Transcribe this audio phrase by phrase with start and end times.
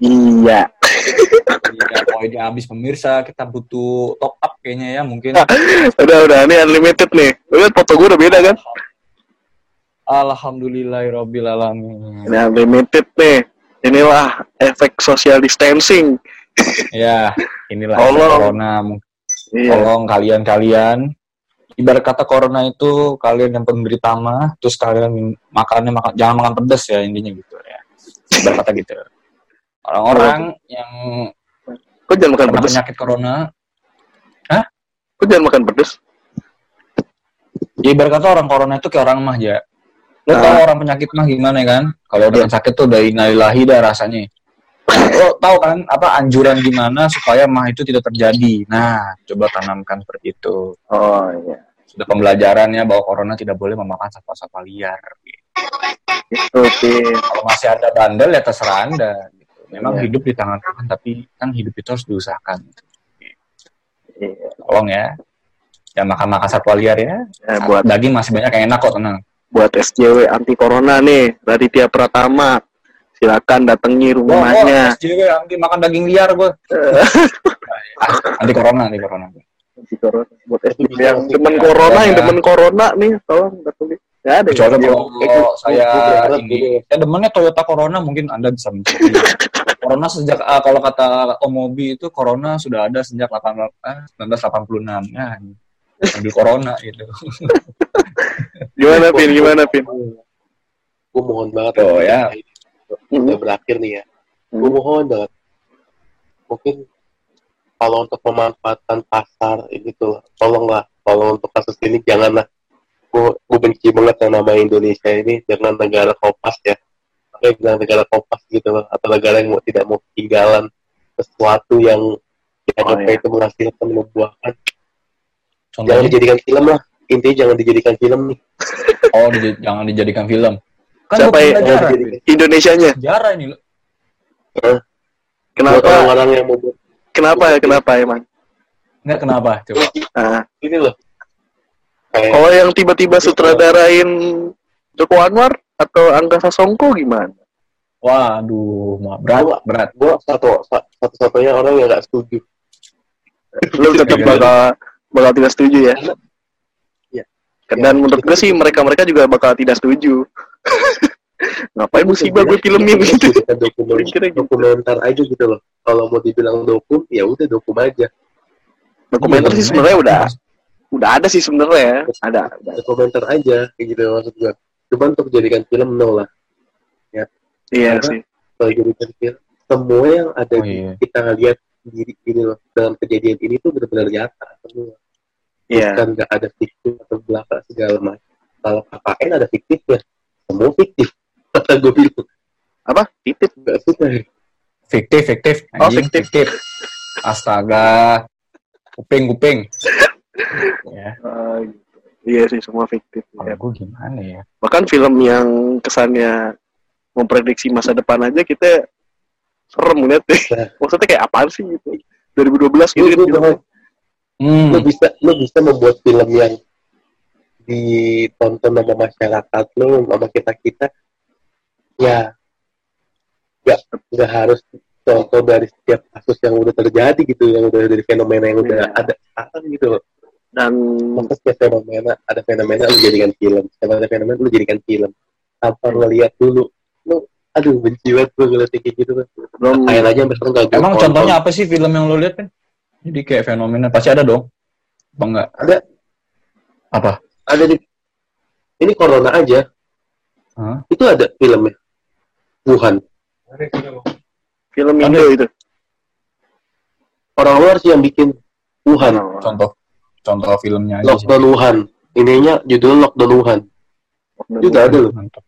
[0.00, 0.72] Iya.
[1.70, 5.36] Iya, poinnya habis pemirsa, kita butuh top up kayaknya ya mungkin.
[6.02, 7.32] udah udah ini unlimited nih.
[7.52, 8.56] Lihat foto gue udah beda kan?
[10.08, 12.26] Alhamdulillahirobbilalamin.
[12.26, 13.44] Ini unlimited nih.
[13.80, 16.20] Inilah efek social distancing.
[16.92, 17.32] Ya,
[17.72, 18.28] inilah Tolong.
[18.28, 18.84] corona.
[19.52, 19.72] Iya.
[19.76, 20.98] Tolong kalian-kalian
[21.80, 26.84] ibarat kata corona itu kalian yang penderita mah terus kalian makannya makan jangan makan pedas
[26.92, 27.80] ya intinya gitu ya.
[28.40, 28.92] Ibarat kata gitu.
[29.80, 30.90] Orang-orang yang
[32.06, 32.66] Kok jangan makan pedes?
[32.74, 33.34] penyakit corona
[35.20, 35.90] Kok jangan makan pedes?
[37.84, 39.60] Ya ibarat kata orang corona itu kayak orang mah ya.
[40.24, 40.40] Lo Ah.
[40.40, 41.84] tau orang penyakit mah gimana kan?
[42.08, 44.24] Kalau udah sakit tuh udah innalillahi dah rasanya.
[45.16, 48.64] Lo tau kan apa anjuran gimana supaya mah itu tidak terjadi.
[48.68, 50.72] Nah, coba tanamkan seperti itu.
[50.88, 51.68] Oh iya.
[51.84, 55.00] Sudah pembelajarannya bahwa corona tidak boleh memakan satwa-satwa liar.
[56.56, 56.94] Oke.
[57.12, 59.12] Kalau masih ada bandel ya terserah Anda.
[59.70, 60.02] Memang Iya.
[60.04, 62.58] hidup di tangan Tuhan, tapi kan hidup itu harus diusahakan.
[64.18, 64.50] Iya.
[64.58, 65.06] Tolong ya.
[65.90, 67.26] Ya makan-makan satwa liar ya.
[67.40, 69.18] Ya, buat Daging masih banyak yang enak kok, tenang.
[69.50, 72.62] buat SJW anti corona nih dari tiap Pratama.
[73.12, 74.64] Silakan datangi rumahnya.
[74.64, 76.50] wah, SJW anti makan daging liar gue.
[78.38, 79.26] anti corona, anti corona.
[79.76, 80.30] Anti corona.
[80.46, 81.60] Buat SJW yang demen ya.
[81.60, 82.18] corona, yang Ya.
[82.22, 83.96] demen corona nih, tolong datangi.
[84.20, 84.52] Ya ada.
[84.52, 86.68] Kecuali kalau Itu- saya itu berharap ini, gini.
[86.84, 89.16] saya demennya Toyota Corona mungkin Anda bisa mencari.
[89.80, 91.06] Corona sejak ah, kalau kata
[91.40, 95.40] Om Mobi itu Corona sudah ada sejak 8, eh, 1986 ya.
[96.20, 97.04] Ambil Corona gitu.
[98.76, 99.28] Gimana Pin?
[99.32, 99.84] Gimana Pin?
[101.10, 102.28] Gue mohon banget Oh, ya.
[103.10, 104.02] udah berakhir nih ya.
[104.52, 104.76] Gue Hmm.
[104.76, 105.30] mohon banget.
[106.46, 106.74] Mungkin
[107.76, 110.84] kalau untuk pemanfaatan pasar gitu lah, tolonglah.
[111.00, 112.44] Kalau untuk kasus ini janganlah.
[113.10, 116.78] Gue gue benci banget yang nama Indonesia ini dengan negara kopas ya.
[117.34, 118.86] Makanya bilang negara kopas gitu loh.
[118.86, 120.70] Atau negara yang mau, tidak mau ketinggalan
[121.14, 122.00] sesuatu yang
[122.70, 123.18] yang Oh, apa iya.
[123.18, 124.52] itu menghasilkan membuahkan.
[124.54, 126.80] Jangan Contohnya, dijadikan film lah.
[127.10, 128.38] Intinya jangan dijadikan film nih.
[129.18, 130.54] oh di- jangan dijadikan film.
[131.10, 132.00] Kan Siapa yang- Pin.
[132.30, 132.90] Indonesianya.
[132.94, 133.50] sejarah ini.
[133.50, 133.58] loh.
[134.54, 134.82] Buat
[135.58, 135.82] Kenapa?
[135.82, 136.74] orang-orang yang mau buat
[137.10, 137.58] Kenapa ya?
[137.58, 138.20] Kenapa emang?
[139.02, 139.50] Enggak kenapa?
[139.66, 139.82] Coba.
[140.14, 140.94] Nah, ini loh.
[142.10, 144.08] Kayak kalau yang tiba-tiba sutradarain
[144.92, 147.32] Joko Anwar atau Angga Sasongko gimana?
[148.00, 149.90] Waduh, berat, Gua- berat.
[149.92, 152.40] gue satu sa- satu-satunya orang yang nggak setuju.
[153.76, 154.26] Lu tetap Iya.
[154.26, 154.56] bakal
[155.10, 155.96] bakal tidak setuju ya?
[157.12, 157.24] Iya.
[157.70, 158.00] Dan Iya.
[158.00, 160.24] menurut gue sih mereka-mereka juga bakal tidak setuju.
[161.72, 163.28] Ngapain musibah gue filmin Jadikan- gitu?
[163.32, 164.38] jadikan dokumen, Kira-kira gitu.
[164.44, 165.60] dokumenter aja gitu loh.
[165.80, 168.06] Kalau mau dibilang dokum, ya udah dokum aja.
[169.08, 170.20] Dokumenter sih sebenarnya udah
[170.90, 172.06] udah ada sih sebenarnya.
[172.20, 172.50] Ada.
[172.50, 172.70] ada.
[172.82, 174.52] Dokumenter aja, kayak gitu maksud gue.
[174.90, 176.28] Cuma untuk dijadikan film no lah.
[177.70, 178.20] Iya Karena- sih.
[178.58, 180.92] Kalau dijadikan film, semua yang ada Oh, di iya.
[180.98, 184.98] kita lihat diri ini loh dalam kejadian ini tuh benar-benar nyata semua.
[185.70, 185.94] Iya.
[185.94, 188.34] Bukan nggak ada fiktif atau belaka segala macam.
[188.60, 189.98] Kalau KKN ada fiktifnya,
[190.44, 191.08] semua fiktif.
[191.54, 192.26] Kata gue bilang,
[192.84, 193.02] Apa?
[193.22, 193.50] Titip.
[193.54, 194.06] nggak suka.
[194.90, 195.56] Fiktif, fiktif.
[195.78, 196.22] Oh, Anjing, fiktif.
[196.26, 196.46] fiktif.
[197.22, 198.26] Astaga.
[198.98, 199.58] Kuping, kuping.
[200.90, 201.10] Ya,
[201.64, 201.96] gitu.
[202.20, 203.24] Iya sih semua fiktif.
[203.32, 203.56] kalau ya.
[203.56, 204.40] gue gimana ya?
[204.60, 205.46] Bahkan film yang
[205.80, 206.52] kesannya
[207.16, 208.84] memprediksi masa depan aja kita
[209.66, 210.40] serem ngeliat deh.
[210.52, 210.68] Nah.
[210.78, 211.96] Maksudnya kayak apaan sih gitu.
[212.36, 213.56] 2012 gitu Lu, filmnya.
[214.40, 214.72] Hmm.
[214.72, 216.56] lu bisa lu bisa membuat film yang
[217.68, 220.86] ditonton sama masyarakat lu sama kita kita
[222.00, 222.32] ya
[223.60, 223.78] nggak
[224.16, 224.64] nggak harus
[225.04, 228.96] contoh dari setiap kasus yang udah terjadi gitu yang udah dari fenomena yang udah Iya.
[228.96, 230.02] ada sekarang gitu loh
[230.50, 230.72] Dan
[231.14, 233.64] masa setiap fenomena ada fenomena lu jadikan film.
[233.70, 235.10] Setiap ada fenomena lu jadikan film.
[235.62, 236.66] Tanpa ngeliat dulu.
[237.06, 237.16] Lu
[237.50, 239.26] aduh benci banget gue ngeliat kayak gitu kan
[239.58, 239.76] belum.
[239.86, 242.46] Kayak aja sampai sekarang gak Emang contohnya apa sih film yang lo lihat, kan?
[243.06, 244.50] Jadi kayak fenomena pasti ada dong.
[245.14, 245.48] Apa enggak?
[245.54, 245.76] ada.
[246.90, 247.12] Apa?
[247.50, 247.76] ada di
[248.80, 249.66] ini corona aja.
[250.58, 250.82] Hah?
[250.90, 251.74] itu ada filmnya.
[252.66, 253.00] Wuhan.
[254.70, 255.46] Film Indo itu.
[257.40, 258.36] orang luar sih yang bikin
[258.84, 259.16] Wuhan.
[259.40, 259.79] Contoh
[260.20, 261.04] contoh filmnya aja.
[261.04, 261.08] sih.
[261.26, 261.76] Lockdown Wuhan
[262.16, 263.60] ininya judul Lockdown Wuhan
[264.60, 265.44] itu udah ada loh Mantap.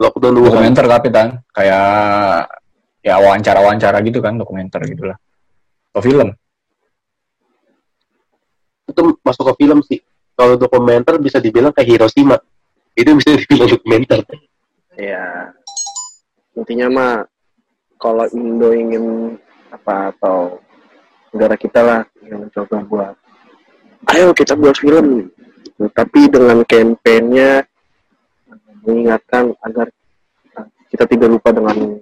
[0.00, 1.86] Lockdown Wuhan Dokumenter tapi kan kayak
[3.00, 5.16] ya wawancara-wawancara gitu kan dokumenter gitu lah.
[5.92, 6.30] Atau film.
[8.90, 10.02] itu masuk ke film sih
[10.34, 12.42] kalau dokumenter bisa dibilang kayak Hiroshima
[12.98, 14.26] itu bisa dibilang dokumenter
[15.00, 15.54] Ya.
[16.58, 17.12] Intinya mah
[17.96, 19.36] kalau Indo ingin
[19.70, 20.60] apa atau
[21.30, 23.14] negara kita lah yang mencoba buat
[24.16, 25.28] ayo kita buat film.
[25.60, 25.84] Gitu.
[25.96, 27.64] tapi dengan kampanyenya
[28.84, 29.88] mengingatkan agar
[30.90, 32.00] kita tidak lupa dengan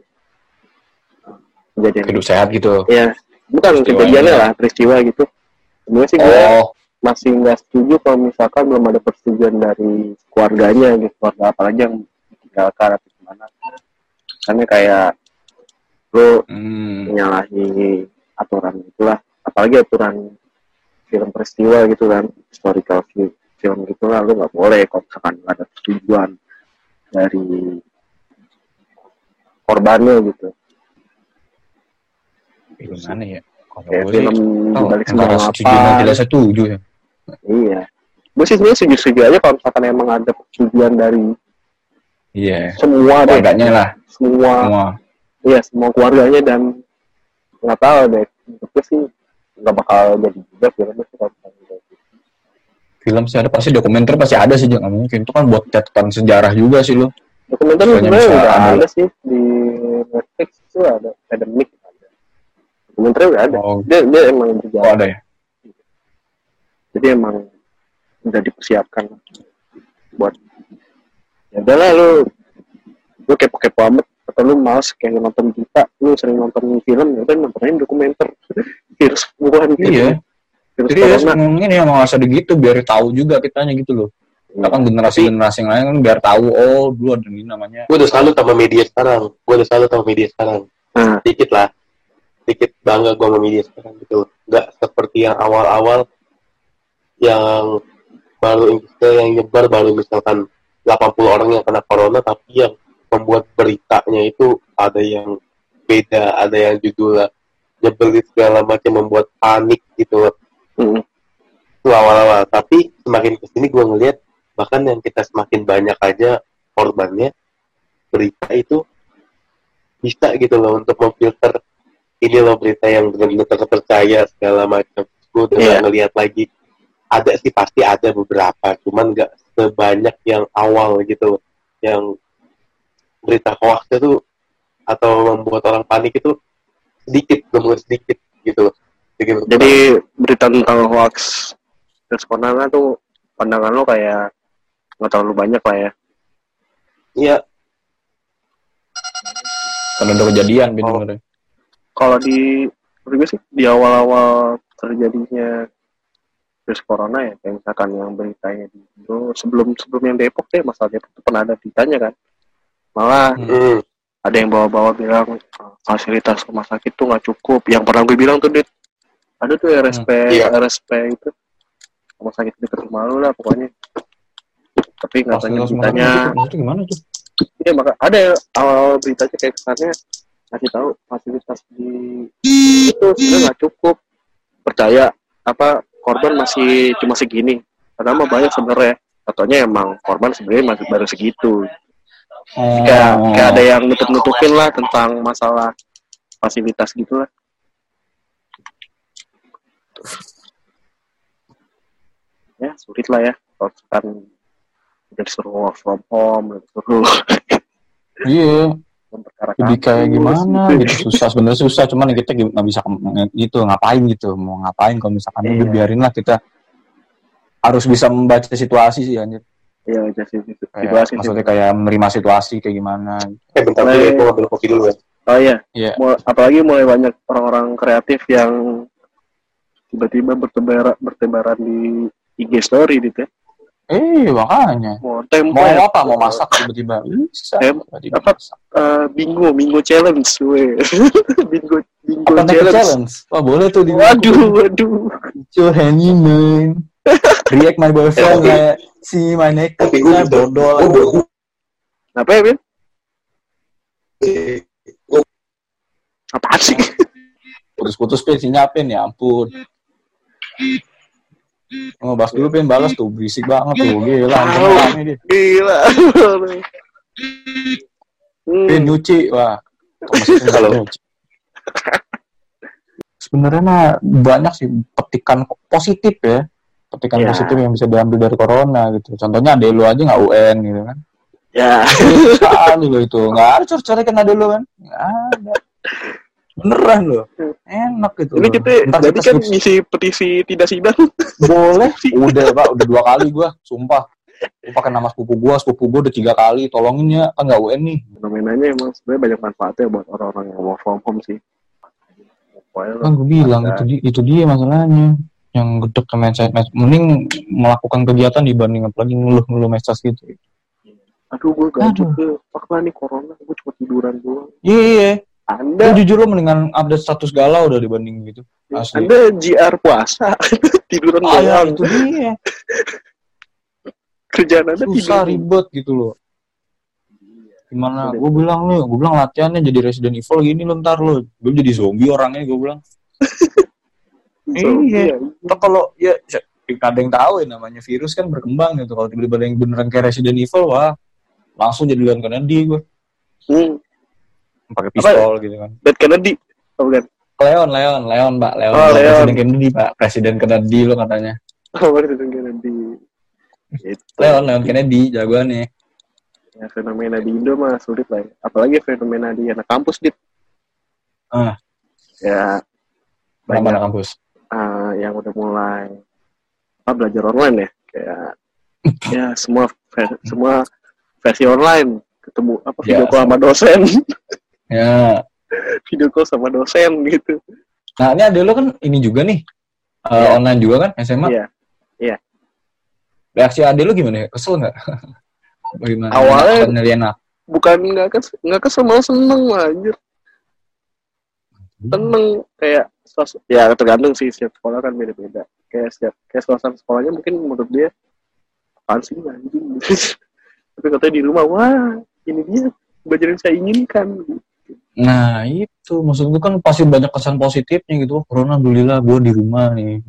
[1.78, 2.04] kejadian.
[2.10, 2.82] Hidup sehat gitu.
[2.90, 3.14] Ya
[3.48, 5.24] bukan kejadiannya lah peristiwa gitu.
[5.86, 6.66] Sebenarnya sih gue oh.
[7.00, 9.92] masih nggak setuju kalau misalkan belum ada persetujuan dari
[10.32, 11.14] keluarganya gitu.
[11.22, 11.94] Keluarga apalagi yang
[12.34, 13.44] ditinggalkan atau gimana.
[14.42, 15.08] Karena kayak
[16.16, 17.12] lu hmm.
[17.12, 20.36] menyalahi aturan itulah apalagi aturan
[21.08, 25.52] film peristiwa gitu kan historical fi- film gitu lah lu nggak boleh kalau misalkan nggak
[25.56, 26.30] ada persetujuan
[27.08, 27.44] dari
[29.64, 30.48] korbannya gitu.
[32.78, 33.40] Gimana ya?
[33.68, 34.34] Kalau sih film
[34.72, 36.78] dibalik semua setuju dan apa tidak setuju ya.
[37.44, 37.80] Iya.
[38.32, 41.24] Gue sih sebenarnya setuju setuju aja kalau misalkan emang ada persetujuan dari
[42.32, 42.72] iya.
[42.78, 43.38] semua deh.
[43.42, 43.88] Keluarganya lah.
[44.08, 44.54] Semua.
[44.62, 44.86] Semua.
[45.42, 46.60] Iya semua keluarganya dan
[47.60, 48.26] nggak tahu deh.
[48.62, 49.00] Gue sih
[49.58, 51.74] nggak bakal jadi juga filmnya sih kalau gitu.
[53.02, 55.18] film sih ada pasti dokumenter pasti ada sih jangan mungkin.
[55.26, 57.10] Itu kan buat catatan sejarah juga sih lo
[57.48, 58.70] dokumenter sebenarnya udah ada.
[58.76, 59.06] ada sih.
[59.24, 59.40] Di
[60.12, 61.10] Netflix itu ada.
[61.26, 62.06] Academic ada.
[62.92, 63.58] Dokumenter udah ada.
[63.58, 65.18] Oh, dia dia emang oh berjalan ada ya?
[66.96, 67.36] Jadi emang
[68.26, 69.04] udah dipersiapkan
[70.18, 70.34] buat
[71.54, 72.10] ya udahlah lu
[73.26, 74.06] lu kepo-kepo amat.
[74.28, 78.28] Atau lu males kayak nonton kita lu sering nonton film ya udah nontonin dokumenter
[78.98, 80.18] virus bukan iya.
[80.18, 80.28] virus
[80.86, 84.08] jadi ya mungkin ya mau usah gitu biar tahu juga kitanya gitu loh.
[84.46, 87.90] Kita kan generasi generasi yang lain kan biar tahu oh dulu ada ini namanya.
[87.90, 89.34] Gue udah selalu sama media sekarang.
[89.42, 90.58] Gue udah selalu sama media sekarang.
[90.94, 91.68] Nah sedikit lah.
[92.46, 94.18] Sedikit bangga gue sama media sekarang gitu
[94.48, 96.08] nggak seperti yang awal-awal
[97.18, 97.82] yang
[98.38, 100.46] baru yang nyebar baru misalkan
[100.86, 102.72] 80 orang yang kena corona tapi yang
[103.10, 105.36] membuat beritanya itu ada yang
[105.84, 107.28] beda ada yang judulnya
[107.82, 110.28] nyebelin segala macam membuat panik gitu.
[110.28, 110.34] Loh
[110.78, 111.02] mm,
[111.82, 112.44] itu awal-awal.
[112.50, 114.16] Tapi semakin ke sini gue ngelihat
[114.58, 116.42] bahkan yang kita semakin banyak aja
[116.74, 117.30] korbannya
[118.10, 118.82] berita itu
[119.98, 121.62] bisa gitu loh untuk memfilter
[122.18, 125.06] ini loh berita yang benar-benar terpercaya segala macam.
[125.30, 126.44] Gue udah nggak ngelihat lagi.
[127.08, 131.42] Ada sih pasti ada beberapa cuman nggak sebanyak yang awal gitu loh.
[131.78, 132.18] Yang
[133.22, 134.18] berita hoaxnya tuh
[134.88, 136.34] atau membuat orang panik itu
[137.08, 138.60] sedikit benar sedikit gitu.
[138.68, 138.74] Loh
[139.18, 141.14] Sedikit jadi berita tentang hoax
[142.06, 143.02] virus corona tuh
[143.34, 144.30] pandangan lo kayak
[144.94, 145.90] nggak terlalu banyak lah ya.
[147.18, 147.36] Iya.
[149.98, 151.02] Kan udah kejadian Oh.
[151.98, 152.70] kalau di
[153.02, 155.66] menurut gue sih di awal-awal terjadinya
[156.62, 160.94] virus corona ya kayak misalkan yang beritanya di Indo sebelum sebelum yang Depok deh masalah
[160.94, 162.12] Depok itu pernah ada beritanya kan.
[162.94, 163.82] Malah Hmm.
[164.28, 164.30] Hmm.
[164.30, 167.64] ada yang bawa-bawa bilang "Ah, fasilitas rumah sakit tuh nggak cukup.
[167.64, 168.68] Yang pernah gue bilang tuh dit.
[169.40, 170.52] Ada tuh RSP Iya.
[170.52, 171.28] RSP itu.
[172.20, 173.72] Rumah sakit dekat rumah lu lah pokoknya.
[174.98, 176.98] Tapi nggak tanya beritanya itu, gimana tuh?
[177.62, 179.90] Iya maka ada yang awal beritanya kayak kesannya
[180.50, 181.88] ngasih tahu fasilitas di
[182.90, 183.96] itu sebenarnya nggak cukup.
[184.66, 185.04] Percaya
[185.46, 187.62] apa korban masih cuma segini.
[187.94, 188.94] Padahal mah banyak sebenarnya.
[189.22, 191.62] Contohnya emang korban sebenarnya masih baru segitu
[192.56, 192.80] oh.
[192.86, 195.74] kayak kayak ada yang nutup nutupin lah tentang masalah
[196.38, 197.28] fasilitas gitu lah.
[202.58, 203.34] Ya sulit lah ya.
[203.58, 204.04] Kalau kan
[205.08, 207.06] udah disuruh work from home udah disuruh
[208.28, 208.70] iya.
[209.56, 211.10] jadi kayak gimana gitu.
[211.10, 211.84] susah sebenarnya susah.
[211.90, 212.80] Cuman kita nggak bisa
[213.34, 214.38] gitu ngapain gitu.
[214.38, 215.52] Mau ngapain kalau misalkan Iya.
[215.58, 216.38] udah biarin lah kita
[217.58, 219.42] harus bisa membaca situasi sih anjir
[219.88, 223.16] Iya, jadi kayak, situasi maksudnya kayak menerima situasi kayak gimana
[223.50, 224.94] Eh bentar dulu ya, gue ngambil kopi dulu ya.
[225.24, 225.92] Oh iya, Iya.
[225.96, 228.84] Mul- apalagi mulai banyak orang-orang kreatif yang
[229.88, 232.04] tiba-tiba bertebaran bertebaran di
[232.38, 233.28] IG story gitu ya.
[233.88, 238.30] eh makanya Mau tempo mau ya, apa mau masak tiba-tiba bisa Em, tiba-tiba apa?
[238.74, 240.76] eh, bingo, bingo challenge, we.
[241.50, 242.76] bingo, bingo apa challenge.
[242.76, 243.12] challenge.
[243.26, 245.08] wah boleh tuh di Waduh, waduh.
[245.56, 246.84] your handy man
[247.54, 251.22] react my boyfriend Tapi- kayak si my naked Tapi gue nah, dodol gue
[252.18, 252.58] Apa ya, Bin?
[256.34, 256.76] Apaan sih?
[257.78, 259.46] putus-putus pin sinyapin ya ampun.
[262.02, 264.02] Oh, bahas dulu pin balas tuh berisik banget tuh.
[264.02, 264.40] Gila
[265.30, 265.78] Gila.
[268.42, 268.82] pin hmm.
[268.82, 269.30] nyuci.
[269.30, 269.62] Wah.
[270.50, 270.90] Kalau-
[273.18, 276.48] sebenarnya mah banyak sih petikan positif ya
[276.88, 277.28] petikan Ya.
[277.30, 280.98] positif yang bisa diambil dari corona gitu contohnya ada lu aja nggak UN gitu kan
[281.48, 281.80] Ya,
[282.38, 285.00] sekali lo itu nggak ada cari kena dulu kan nggak
[285.32, 285.52] ada
[286.58, 287.24] beneran loh
[287.64, 290.98] enak gitu ini kita Ntar jadi kan ngisi petisi tidak sidang.
[291.38, 296.00] boleh udah pak udah dua kali gua sumpah gua pakai nama sepupu gua sepupu gua
[296.04, 300.06] udah tiga kali tolongin ya kan nggak UN nih Fenomenanya emang sebenarnya banyak manfaatnya buat
[300.10, 301.38] orang-orang yang work from home sih.
[302.70, 303.70] pokoknya kan gue bilang ada.
[303.74, 305.06] itu dia, itu dia masalahnya
[305.56, 310.36] yang gedek ke medsos med- mending melakukan kegiatan dibanding apalagi ngeluh-ngeluh medsos gitu.
[311.28, 312.08] Aduh gue gabut Aduh.
[312.16, 313.34] ke fakla nih corona.
[313.40, 314.48] Gue cuma tiduran doang.
[314.64, 315.12] Iya iya
[315.48, 318.44] anda Lu jujur lo mendingan update status galau udah dibanding gitu.
[318.68, 319.08] Asli.
[319.08, 320.36] Anda GR puasa.
[320.92, 321.72] Tiduran ah, ya, doang.
[321.72, 322.32] itu dia.
[324.36, 325.32] Kerjaan anda susah tidur.
[325.32, 326.14] ribet gitu loh.
[327.72, 328.12] Gimana?
[328.12, 331.72] Gue bilang lo gue bilang latihannya jadi Resident Evil gini lo ntar lo gue jadi
[331.72, 332.80] zombie orangnya gue bilang
[334.48, 335.02] So, Iya.
[335.04, 335.16] iya.
[335.44, 336.40] Ntar kalau ya ya,
[336.78, 338.92] ada yang tahu ya namanya virus kan berkembang gitu.
[338.92, 340.96] Kalau tiba-tiba ada yang beneran kayak Resident Evil wah
[341.54, 342.80] langsung jadi Leon Kennedy gue
[343.44, 343.80] Hmm.
[344.70, 345.70] pakai pistol gitu kan.
[345.80, 346.32] Dead Kennedy?
[346.76, 347.04] Oh bukan.
[347.38, 348.90] Leon Leon Leon mbak Leon, Oh.
[348.90, 348.96] Leon.
[348.98, 349.88] Presiden Kennedy pak.
[349.94, 351.32] Presiden Kennedy lo katanya.
[351.74, 352.76] Oh Dead Kennedy.
[353.78, 355.68] Itu Leon Leon Kennedy jagoannya ya.
[356.68, 358.28] Fenomena di Indo mah sulit lah ya.
[358.40, 360.16] apalagi fenomena di anak kampus dit.
[361.28, 361.54] Ah.
[362.18, 362.58] ya.
[363.44, 363.80] Mana banyak.
[363.80, 364.08] kampus
[364.48, 365.86] ah, yang udah mulai
[366.82, 367.68] apa belajar online ya?
[367.88, 368.28] Kayak
[369.16, 369.64] ya semua
[370.24, 370.62] semua
[371.20, 372.00] versi online.
[372.24, 373.80] Ketemu apa video Ya, call sama dosen.
[374.68, 375.24] Ya.
[375.88, 377.40] Video call sama dosen gitu.
[377.96, 379.40] Nah ini ada lo kan ini juga nih.
[380.04, 380.36] Eh, Iya.
[380.36, 381.28] online juga kan SMA
[381.98, 382.16] Iya.
[383.32, 384.28] reaksi ade lo gimana ya?
[384.28, 384.74] Kesel nggak?
[385.80, 387.00] Bagaimana Awalnya- penilaian
[387.48, 389.96] bukan nggak kes nggak kesel malah seneng lah anjir
[391.78, 392.26] seneng
[392.58, 397.34] kayak sos- ya tergantung sih setiap sekolah kan beda-beda kayak setiap kayak suasana sekolahnya mungkin
[397.38, 397.88] menurut dia
[398.82, 399.78] apaan sih anjing
[400.74, 402.66] tapi katanya di rumah wah ini dia
[403.06, 404.06] belajar yang saya inginkan
[404.98, 408.18] Nah itu maksud gue kan pasti banyak kesan positifnya gitu.
[408.18, 410.02] Oh, Corona alhamdulillah gue di rumah nih.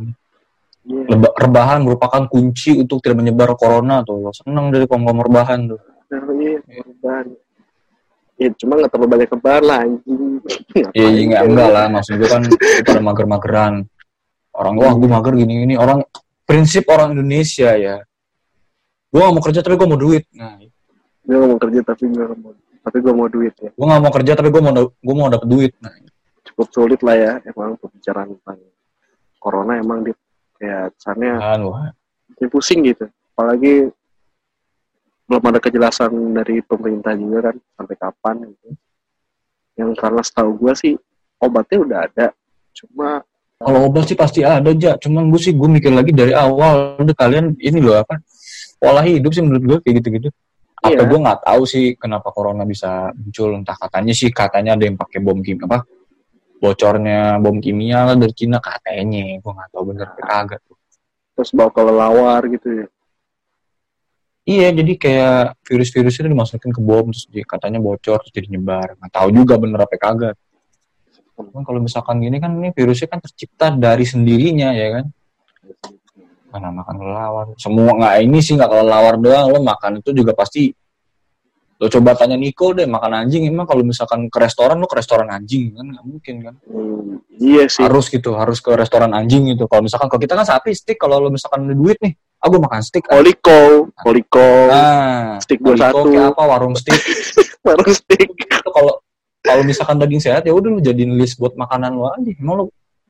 [0.90, 1.06] Iya.
[1.14, 4.34] Leba- rebahan merupakan kunci untuk tidak menyebar corona tuh.
[4.34, 5.80] Seneng dari kaum-kaum rebahan tuh.
[6.10, 7.26] Nah, iya, rebahan.
[8.40, 10.40] Ya, cuma nggak terlalu banyak rebahan lah, anjing.
[10.96, 12.44] Iya iya, enggak enggak lah maksud gue kan
[12.88, 13.74] pada mager-mageran.
[14.56, 15.76] Orang wah gue mager gini-gini.
[15.76, 16.08] Orang
[16.48, 18.00] prinsip orang Indonesia ya.
[19.12, 20.24] Gue gak mau kerja tapi gue mau duit.
[20.34, 20.56] Nah,
[21.28, 23.70] Gue nggak mau kerja tapi gue mau, tapi gue mau duit ya.
[23.70, 25.72] gue gak mau kerja tapi gue mau gue mau dapet duit.
[25.84, 25.94] Nah,
[26.48, 28.58] Cukup sulit lah ya, emang pembicaraan tentang
[29.38, 30.12] corona emang di
[30.60, 31.92] kayak kesannya kan wah.
[32.34, 33.06] bikin pusing gitu.
[33.36, 33.92] Apalagi
[35.30, 38.68] belum ada kejelasan dari pemerintah juga kan sampai kapan gitu.
[39.78, 40.94] Yang karena setahu gue sih
[41.38, 42.28] obatnya udah ada,
[42.74, 43.22] cuma
[43.60, 44.96] Kalau obat sih pasti ada aja.
[44.96, 46.96] Cuman gue sih gue mikir lagi dari awal.
[46.96, 48.16] Udah kalian ini loh apa?
[48.80, 50.32] Pola hidup sih menurut gue kayak gitu-gitu.
[50.80, 51.04] Apa Iya.
[51.04, 53.60] gue nggak tahu sih kenapa corona bisa muncul.
[53.60, 55.84] Entah katanya sih katanya ada yang pakai bom kim apa?
[56.64, 59.44] Bocornya bom kimia lah dari Cina katanya.
[59.44, 60.64] Gue nggak tahu bener kagak.
[61.36, 62.88] terus bawa kelelawar gitu ya.
[64.50, 68.98] Iya, jadi kayak virus-virus itu dimasukin ke bom terus katanya bocor terus jadi nyebar.
[68.98, 70.36] Nggak tahu juga bener apa kagak.
[71.38, 75.06] Cuman kalau misalkan gini kan ini virusnya kan tercipta dari sendirinya ya kan.
[76.50, 80.74] mana makan kelelawar semua nggak ini sih nggak kelelawar doang lo makan itu juga pasti
[81.80, 83.48] lo coba tanya Niko deh makan anjing.
[83.48, 85.88] Emang kalau misalkan ke restoran lo ke restoran anjing kan?
[85.88, 86.56] Nggak mungkin kan?
[86.68, 87.80] Hmm, iya sih.
[87.80, 89.64] harus gitu harus ke restoran anjing gitu.
[89.72, 91.00] Kalau misalkan kalau kita kan sapi stick.
[91.00, 93.24] Kalau lo misalkan ada duit nih aku makan stick ah.
[93.24, 95.80] Oliko, Oliko, nah stick 21.
[96.12, 96.44] kayak apa?
[96.44, 97.00] Warung stick.
[97.66, 98.28] Baru stick.
[98.76, 99.00] kalau
[99.40, 102.32] kalau misalkan daging sehat ya udah lo jadiin list buat makanan lo aja.
[102.36, 102.64] Emang lo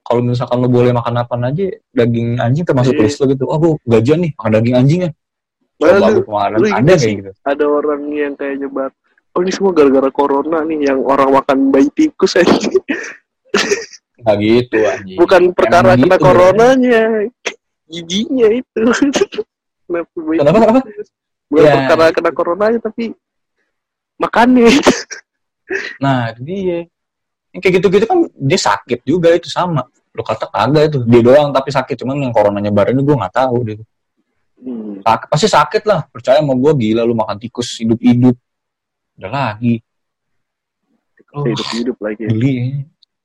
[0.06, 3.02] kalau misalkan lo boleh makan apa aja daging anjing termasuk Iya.
[3.02, 3.50] list lo gitu.
[3.50, 5.12] Oh gue gajian nih makan daging anjing ya
[5.80, 8.92] Coba lu- kemarin lu ada kayak gitu ada orang yang kayak nyebar,
[9.32, 12.52] oh ini semua gara-gara corona nih, yang orang makan bayi tikus aja.
[14.20, 15.18] Nggak gitu anjing.
[15.18, 17.04] Bukan perkara Emang kena gitu, coronanya,
[17.88, 18.82] giginya itu.
[19.88, 20.82] Kenapa bayi Kenapa, kenapa?
[21.50, 21.74] Bukan Ya.
[21.82, 23.04] perkara kena coronanya, tapi
[24.20, 24.68] makannya.
[26.02, 26.80] Nah, itu dia.
[27.54, 29.86] Yang kayak gitu-gitu kan dia sakit juga itu sama.
[30.18, 31.06] Lo kata kagak itu.
[31.06, 31.94] Dia doang tapi sakit.
[31.94, 33.78] Cuman yang corona nyebarin gue nggak tahu dia.
[34.60, 35.00] Hmm.
[35.02, 36.04] Sak- pasti sakit lah.
[36.08, 38.36] Percaya sama gue gila lu makan tikus hidup-hidup.
[39.16, 39.80] Udah lagi.
[41.32, 42.24] Oh, Hidup-hidup lagi.
[42.26, 42.56] geli.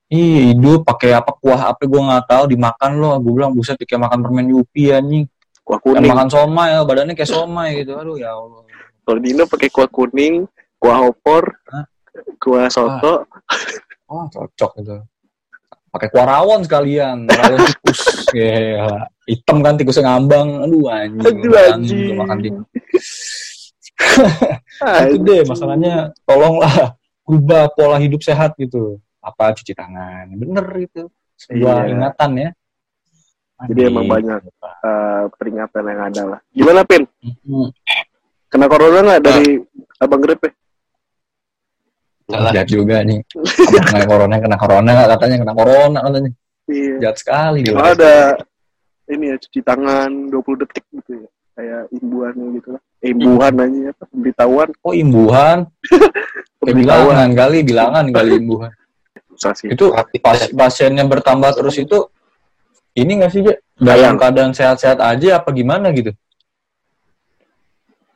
[0.06, 3.10] Iya hidup pakai apa kuah apa gue nggak tahu dimakan lo.
[3.18, 5.24] Gue bilang buset kayak makan permen yupi anjing.
[5.64, 6.04] Kuah kuning.
[6.04, 7.96] makan somai ya, badannya kayak somai gitu.
[7.96, 8.60] Aduh ya Allah.
[9.02, 10.44] Kalau di Indo pakai kuah kuning,
[10.76, 11.88] kuah opor, Hah?
[12.36, 13.24] kuah soto.
[14.04, 14.96] Oh cocok gitu.
[15.94, 18.26] Pakai kuah rawon sekalian, rawon tikus.
[18.34, 19.06] Gila.
[19.30, 20.66] Hitam kan tikusnya ngambang.
[20.66, 21.22] Aduh anjing.
[21.22, 22.18] Aduh anjing.
[22.18, 23.06] makan tikus.
[24.82, 26.10] Ah, itu deh masalahnya.
[26.26, 28.98] Tolonglah ubah pola hidup sehat gitu.
[29.22, 30.34] Apa cuci tangan.
[30.34, 31.06] Bener itu.
[31.38, 31.90] Sebuah Iya.
[31.94, 32.50] ingatan ya.
[33.70, 34.42] Jadi emang banyak.
[34.42, 36.40] eh, peringatan yang ada lah.
[36.50, 37.06] Gimana Pin?
[38.50, 39.62] Kena corona nggak dari
[40.02, 40.50] abang grep ya?
[42.30, 43.20] Jahat juga nih.
[43.92, 46.30] Kena corona, kena corona katanya kena corona katanya.
[46.64, 46.94] Iya.
[47.04, 47.72] Jahat sekali dia.
[47.76, 48.14] Kalau ada
[49.12, 51.28] ini ya cuci tangan 20 detik gitu ya.
[51.54, 52.82] Kayak imbuhannya gitu lah.
[53.04, 54.68] Eh, imbuhan aja ya, pemberitahuan.
[54.82, 55.58] Oh imbuhan.
[56.58, 57.14] Pemberitahuan.
[57.14, 58.72] bilangan kali, bilangan kali imbuhan.
[59.36, 59.68] Susah sih.
[59.70, 59.92] Itu
[60.24, 62.08] pas pasiennya bertambah terus itu
[62.96, 63.42] ini nggak sih?
[63.44, 63.84] Sayang.
[63.84, 66.10] Dalam keadaan sehat-sehat aja apa gimana gitu?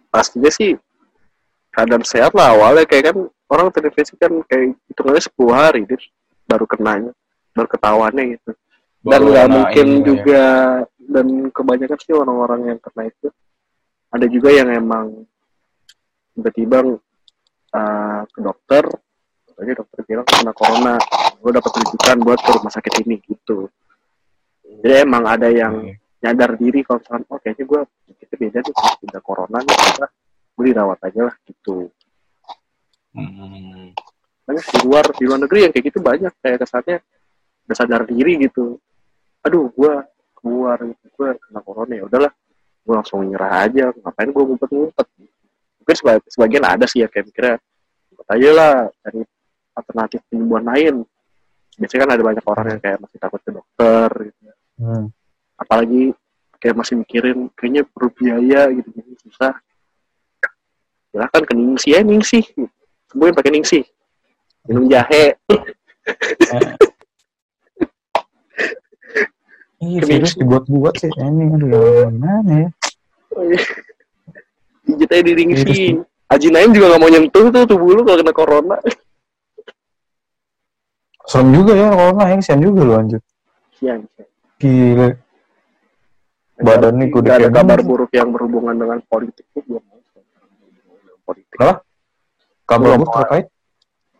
[0.08, 0.74] pastinya sih
[1.72, 3.16] keadaan sehat lah awalnya kayak kan
[3.48, 5.98] orang terinfeksi kan kayak hitungannya 10 hari dia
[6.48, 7.12] baru kenanya
[7.56, 8.52] baru ketahuannya gitu.
[9.02, 10.04] Dan nggak mungkin ini, ya.
[10.04, 10.42] juga
[10.98, 13.28] dan kebanyakan sih orang-orang yang kena itu.
[14.12, 15.06] Ada juga yang emang
[16.36, 16.78] tiba-tiba
[17.74, 18.84] uh, ke dokter
[19.58, 20.94] aja dokter bilang kena corona
[21.42, 23.66] gue dapat rujukan buat ke rumah sakit ini gitu.
[24.86, 27.80] Jadi emang ada yang nyadar diri kalau misalkan oh kayaknya gue
[28.14, 28.74] itu beda nih
[29.10, 30.10] udah corona nih udah
[30.58, 31.90] gue dirawat aja lah gitu
[33.18, 33.90] Hmm.
[34.48, 36.32] banyak di luar di luar negeri yang kayak gitu banyak.
[36.40, 36.96] Kayak kesannya
[37.68, 38.78] udah sadar diri gitu.
[39.44, 39.92] Aduh gue
[40.38, 42.32] keluar gitu gue kena corona ya udahlah.
[42.86, 43.92] Gue langsung nyerah aja.
[43.92, 45.06] Ngapain gue ngumpet-ngumpet?
[45.82, 47.54] Mungkin seba- sebagian ada sih ya kayak mikirnya
[48.08, 49.20] ngumpet aja lah cari
[49.76, 50.94] alternatif penyembuhan lain.
[51.78, 54.36] Biasanya kan ada banyak orang yang kayak masih takut ke dokter gitu
[54.78, 55.10] Hmm.
[55.58, 56.14] apalagi
[56.62, 59.58] kayak masih mikirin kayaknya perlu biaya gitu gitu susah
[61.10, 62.46] silahkan ke ningsi ya ningsi
[63.12, 63.80] sembuhin pakai ningsi
[64.68, 65.34] minum jahe
[69.78, 70.10] Iya, Kemisi.
[70.10, 72.68] virus dibuat-buat sih ini aduh ya gimana ya?
[74.82, 75.62] pijit aja di ningsi
[75.94, 76.02] Virus.
[76.28, 78.76] Haji Naim juga gak mau nyentuh tuh tubuh lu kalau kena corona
[81.28, 83.20] Serem juga ya corona ya, kesian juga lu anjir.
[83.78, 84.00] Sian,
[84.58, 85.08] Gila.
[86.58, 90.00] Badan nih kudu Gak ada kabar buruk yang berhubungan dengan politik tuh belum mau
[91.22, 91.86] politik Kenapa?
[92.68, 93.46] Belum, buruk terkait?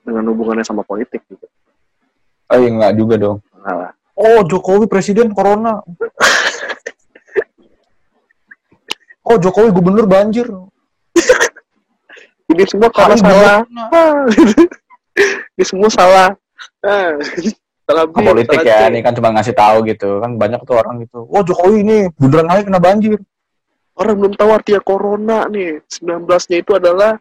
[0.08, 1.44] dengan hubungannya sama politik gitu
[2.48, 3.36] Oh iya enggak juga dong.
[3.60, 5.78] Enggak lah Oh Jokowi presiden corona.
[9.28, 10.48] Oh Jokowi gubernur banjir.
[12.48, 13.60] ini semua karena Hari salah.
[13.92, 14.24] Ah,
[15.52, 16.28] ini semua salah
[16.80, 17.12] Ah,
[17.84, 21.04] salah B, politik salah ya, ini kan cuma ngasih tahu gitu kan banyak tuh orang
[21.04, 21.28] gitu.
[21.28, 23.20] Oh Jokowi ini bundaran HI kena banjir.
[23.98, 27.18] orang belum tahu artinya corona nih 19-nya itu adalah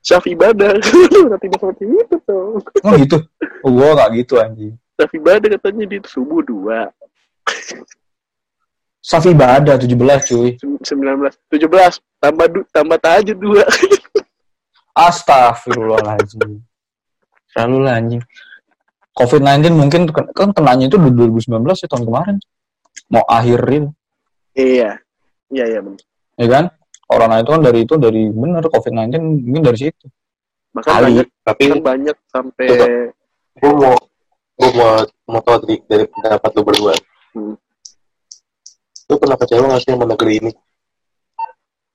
[0.00, 0.72] syaf ibadah
[1.30, 3.18] nanti seperti itu tuh Oh gitu.
[3.64, 4.74] Oh, gua nggak gitu anjing.
[4.96, 6.88] syaf ibadah katanya di subuh dua
[9.00, 9.96] Safi ibadah 17
[10.28, 10.60] cuy.
[10.60, 10.84] 19
[11.48, 13.64] 17 tambah du, tambah tahajud dua
[15.08, 16.60] Astagfirullahaladzim.
[17.50, 18.22] Selalu lah anjing.
[19.16, 21.48] COVID-19 mungkin ke- kan kenanya itu di 2019
[21.80, 22.36] ya tahun kemarin.
[23.10, 23.90] Mau akhirin,
[24.54, 24.98] iya
[25.50, 25.98] iya iya bener
[26.38, 26.64] ya kan?
[27.10, 30.06] Corona itu kan dari itu dari bener COVID-19 mungkin dari situ.
[30.70, 31.02] bahkan Kali.
[31.10, 32.66] banyak Tapi kan banyak sampai
[33.58, 33.98] gue mau
[34.54, 34.92] gue mau
[35.26, 36.94] mau tahu dari, dari pendapat lu berdua.
[37.34, 37.58] Hmm.
[39.10, 40.52] Lu pernah kecewa nggak sih sama negeri ini?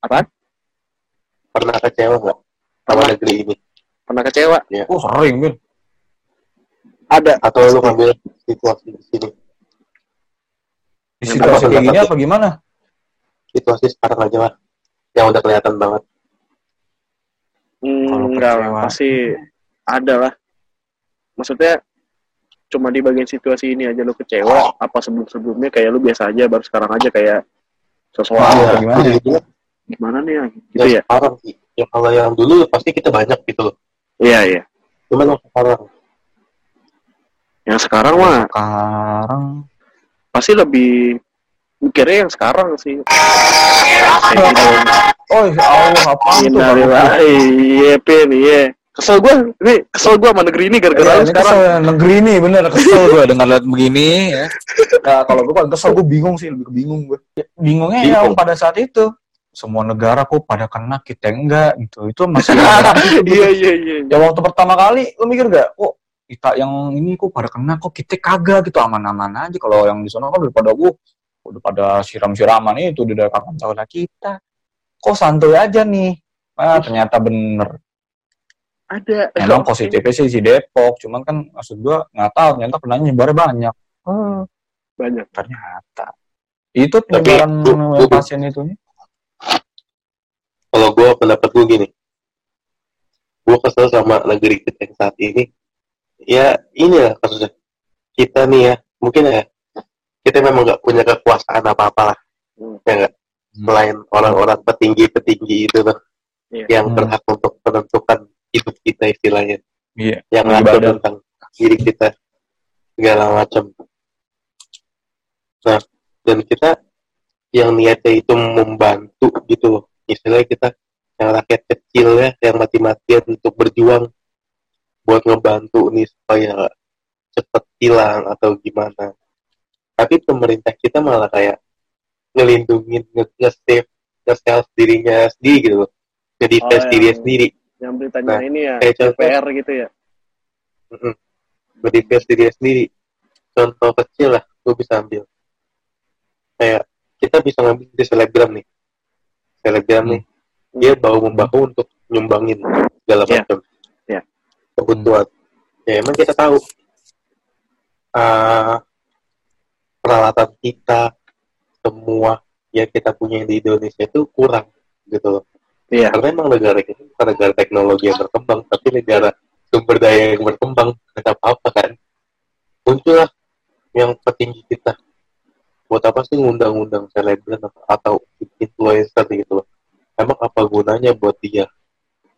[0.04, 0.28] Apaan?
[1.56, 2.38] Pernah kecewa nggak
[2.84, 3.08] sama Pernah.
[3.16, 3.56] negeri ini?
[4.06, 5.54] pernah kecewa Oh sering, Bin.
[7.10, 8.14] ada Atau lu ngambil
[8.46, 9.30] situasi di sini?
[11.18, 12.48] Di situasi kayak gini apa gimana?
[13.50, 14.54] Situasi sekarang aja lah,
[15.16, 16.04] yang udah kelihatan banget.
[17.80, 19.10] Hmm, Kalau enggak lah, pasti
[19.88, 20.34] ada lah.
[21.40, 21.80] Maksudnya
[22.68, 26.64] cuma di bagian situasi ini aja lu kecewa, apa sebelum-sebelumnya kayak lu biasa aja, baru
[26.66, 27.40] sekarang aja kayak
[28.12, 29.16] sesuatu Wah, ya, gimana ya?
[29.16, 29.32] Jadi,
[29.86, 31.02] gimana nih ya, gitu ya, ya?
[31.08, 31.34] sekarang.
[31.76, 33.76] Ya kalau yang dulu pasti kita banyak gitu loh.
[34.20, 34.62] Iya, iya.
[35.12, 35.80] Cuman yang sekarang
[37.66, 39.44] Yang sekarang mah Sekarang
[40.32, 41.20] pasti lebih
[41.82, 43.00] mikirnya yang sekarang sih.
[43.00, 44.66] Gitu.
[45.34, 46.46] Oh, ya Allah, tuh?
[46.46, 47.34] Innalillahi,
[47.82, 48.72] iya, Pin, iya.
[48.96, 51.44] Kesel gua, ini kesel gua sama negeri ini gara-gara Iya, lu ini sekarang.
[51.52, 54.46] kesel ya, negeri ini bener kesel gue dengar lihat begini ya.
[55.04, 57.20] Nah, kalau gue paling kesel gue bingung sih, lebih bingung gue.
[57.36, 58.40] Ya, bingungnya ya Bingung.
[58.40, 59.12] pada saat itu
[59.52, 62.08] semua negara kok pada kena kita enggak gitu.
[62.08, 62.96] Itu masih ada.
[63.20, 63.96] Iya, iya, iya.
[64.08, 67.92] ya waktu pertama kali lu mikir gak, kok kita yang ini kok pada kena kok
[67.92, 70.96] kita kagak gitu aman-aman aja kalau yang di sana kan udah pada gua
[71.46, 74.42] udah pada siram-siraman itu di daerah saudara kita
[74.98, 76.18] kok santuy aja nih
[76.58, 77.80] ah ternyata bener
[78.86, 79.34] Ada.
[79.34, 83.76] Emang positifnya sih si Depok, cuman kan maksud gua nggak tahu ternyata penanya nyebarnya banyak.
[84.06, 84.46] Oh,
[84.94, 85.26] Banyak.
[85.34, 86.14] ternyata.
[86.70, 87.66] Itu penyebaran
[88.06, 88.78] pasien itu nih.
[90.70, 91.88] kalau gue pendapat gue gini
[93.48, 95.44] gue kesel sama negeri kita yang saat ini
[96.20, 97.56] ya ini lah kasusnya
[98.12, 99.44] kita nih ya mungkin ya
[100.26, 102.18] kita memang nggak punya kekuasaan apa apa lah
[102.56, 102.80] Hmm.
[102.88, 103.14] ya nggak
[103.52, 105.98] selain orang-orang petinggi petinggi itu tuh
[106.56, 106.66] Iya.
[106.80, 106.96] yang Hmm.
[106.96, 108.20] berhak untuk menentukan
[108.56, 109.58] hidup kita istilahnya
[110.00, 110.24] Iya.
[110.32, 111.16] yang ngatur tentang
[111.52, 112.16] diri kita
[112.96, 113.76] segala macam
[115.66, 115.82] nah
[116.24, 116.70] dan kita
[117.52, 120.68] yang niatnya itu membantu gitu loh istilahnya kita
[121.16, 124.12] yang rakyat kecil ya yang mati-matian untuk berjuang
[125.04, 126.70] buat ngebantu nih supaya
[127.36, 129.12] cepet hilang atau gimana
[129.96, 131.58] tapi pemerintah kita malah kayak
[132.32, 133.88] ngelindungin nge- nge-save
[134.22, 135.92] nge-self dirinya sendiri gitu loh
[136.38, 139.88] nge-defense Oh, dirinya yang- sendiri Yang beritanya Nah, ini ya, kayak contoh- DPR gitu ya.
[140.86, 141.14] Mm-mm.
[141.76, 142.84] berdefense dirinya sendiri
[143.52, 145.24] contoh kecil lah gue bisa ambil
[146.56, 146.82] kayak
[147.16, 148.66] kita bisa ngambil di selebgram nih
[149.58, 150.12] selebgram Hmm.
[150.12, 150.22] nih
[150.74, 152.60] dia bahu membahu untuk nyumbangin
[153.02, 153.32] segala Iya.
[153.40, 153.58] macam
[154.06, 154.22] Iya.
[154.74, 155.26] kebutuhan
[155.84, 156.58] ya emang kita tahu
[158.12, 158.80] ah,
[160.06, 161.18] peralatan kita
[161.82, 162.38] semua
[162.70, 164.70] yang kita punya di Indonesia itu kurang
[165.10, 165.44] gitu loh.
[165.86, 166.10] Iya.
[166.10, 169.30] karena emang negara kita bukan negara teknologi yang berkembang tapi negara
[169.70, 171.90] sumber daya yang berkembang tetap apa kan.
[172.86, 173.30] Muncullah
[173.94, 174.94] yang petinggi kita.
[175.86, 178.22] Buat apa sih ngundang-undang selebgram atau
[178.58, 179.66] influencer gitu loh?
[180.18, 181.70] Emang apa gunanya buat dia?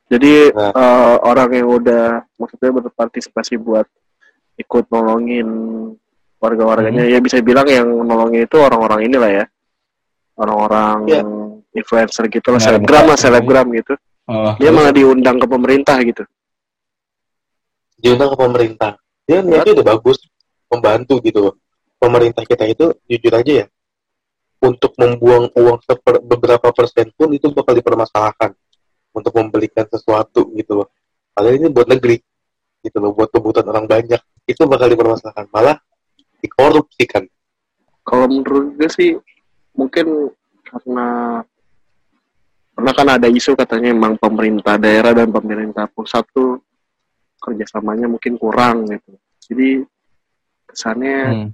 [0.08, 0.72] Jadi Nah.
[0.72, 3.88] eh, orang yang udah maksudnya berpartisipasi buat
[4.60, 5.48] ikut nolongin
[6.38, 9.46] warga-warganya ya bisa bilang yang nolongin itu orang-orang inilah ya.
[10.38, 11.22] Orang-orang Iya.
[11.74, 13.94] influencer gitu lah, selebgram lah, selebgram gitu.
[14.28, 16.24] Oh, Dia malah diundang ke pemerintah gitu.
[17.98, 18.92] diundang ke pemerintah.
[19.26, 20.22] Dia niatnya udah bagus
[20.70, 21.58] membantu gitu.
[21.98, 23.68] Pemerintah kita itu jujur aja ya
[24.62, 28.54] untuk membuang uang seper, beberapa persen pun itu bakal dipermasalahkan.
[29.18, 30.94] Untuk membelikan sesuatu gitu loh.
[31.34, 32.22] Padahal ini buat negeri
[32.86, 34.22] gitu loh buat kebutuhan orang banyak.
[34.46, 35.50] Itu bakal dipermasalahkan.
[35.50, 35.82] Malah
[36.44, 37.26] dikorupsikan
[38.08, 39.12] Kalau menurut gue sih
[39.76, 40.32] mungkin
[40.64, 41.42] karena
[42.78, 46.62] karena kan ada isu katanya emang pemerintah daerah dan pemerintah pusat tuh
[47.42, 49.12] kerjasamanya mungkin kurang gitu.
[49.50, 49.70] Jadi
[50.72, 51.50] kesannya hmm.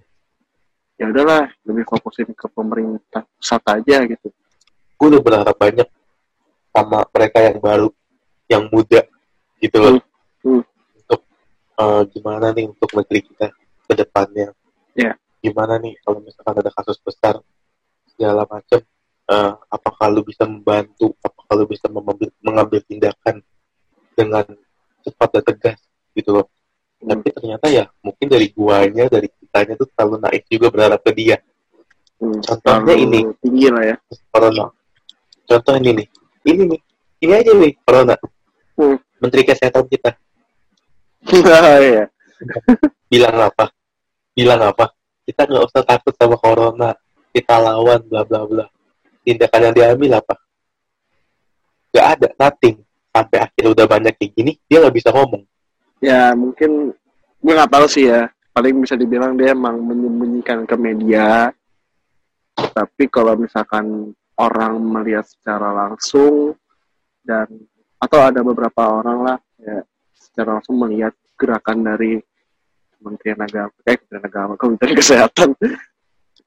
[1.00, 4.30] ya udahlah lebih fokusin ke pemerintah pusat aja gitu.
[4.94, 5.90] gue udah berharap banyak
[6.72, 7.90] sama mereka yang baru
[8.48, 9.04] yang muda
[9.60, 10.00] gitu loh
[10.44, 10.60] Hmm.
[11.00, 11.24] untuk
[11.80, 13.48] eh, gimana nih untuk negeri kita
[13.88, 14.52] ke depannya
[14.94, 15.18] Ya.
[15.40, 17.42] gimana nih kalau misalkan ada kasus besar
[18.10, 18.80] segala macam
[19.26, 23.42] eh, apakah lu bisa membantu apakah lu bisa mengambil, mengambil tindakan
[24.14, 24.46] dengan
[25.02, 25.80] cepat dan tegas
[26.14, 26.48] gitu loh
[27.04, 27.20] Hmm.
[27.20, 31.36] tapi ternyata ya mungkin dari guanya dari kitanya tuh terlalu naif juga berharap ke dia
[32.16, 33.28] Hmm, Contohnya ini.
[33.44, 33.96] tinggi lah ya.
[34.32, 34.72] corona
[35.44, 36.08] contoh ini nih
[36.48, 36.80] ini nih
[37.20, 38.16] ini aja nih corona
[38.80, 38.96] Hmm.
[39.20, 40.16] menteri kesehatan kita
[41.84, 42.08] Iya.
[43.12, 43.68] bilang apa
[44.34, 44.92] bilang apa
[45.24, 46.92] kita nggak usah takut sama corona
[47.32, 48.66] kita lawan bla bla bla
[49.24, 50.36] tindakan yang diambil apa
[51.94, 52.78] nggak ada nothing
[53.14, 55.46] sampai akhirnya udah banyak kayak gini dia nggak bisa ngomong
[56.02, 56.92] ya mungkin
[57.44, 58.32] gue nggak tahu sih ya.
[58.56, 61.52] Paling bisa dibilang dia emang menyembunyikan ke media.
[62.56, 66.56] Tapi kalau misalkan orang melihat secara langsung
[67.26, 67.50] dan
[68.00, 69.80] atau ada beberapa orang lah ya
[70.14, 72.20] secara langsung melihat gerakan dari
[73.04, 75.50] Kementerian Agama, eh Kementerian Agama, Kementerian Kesehatan,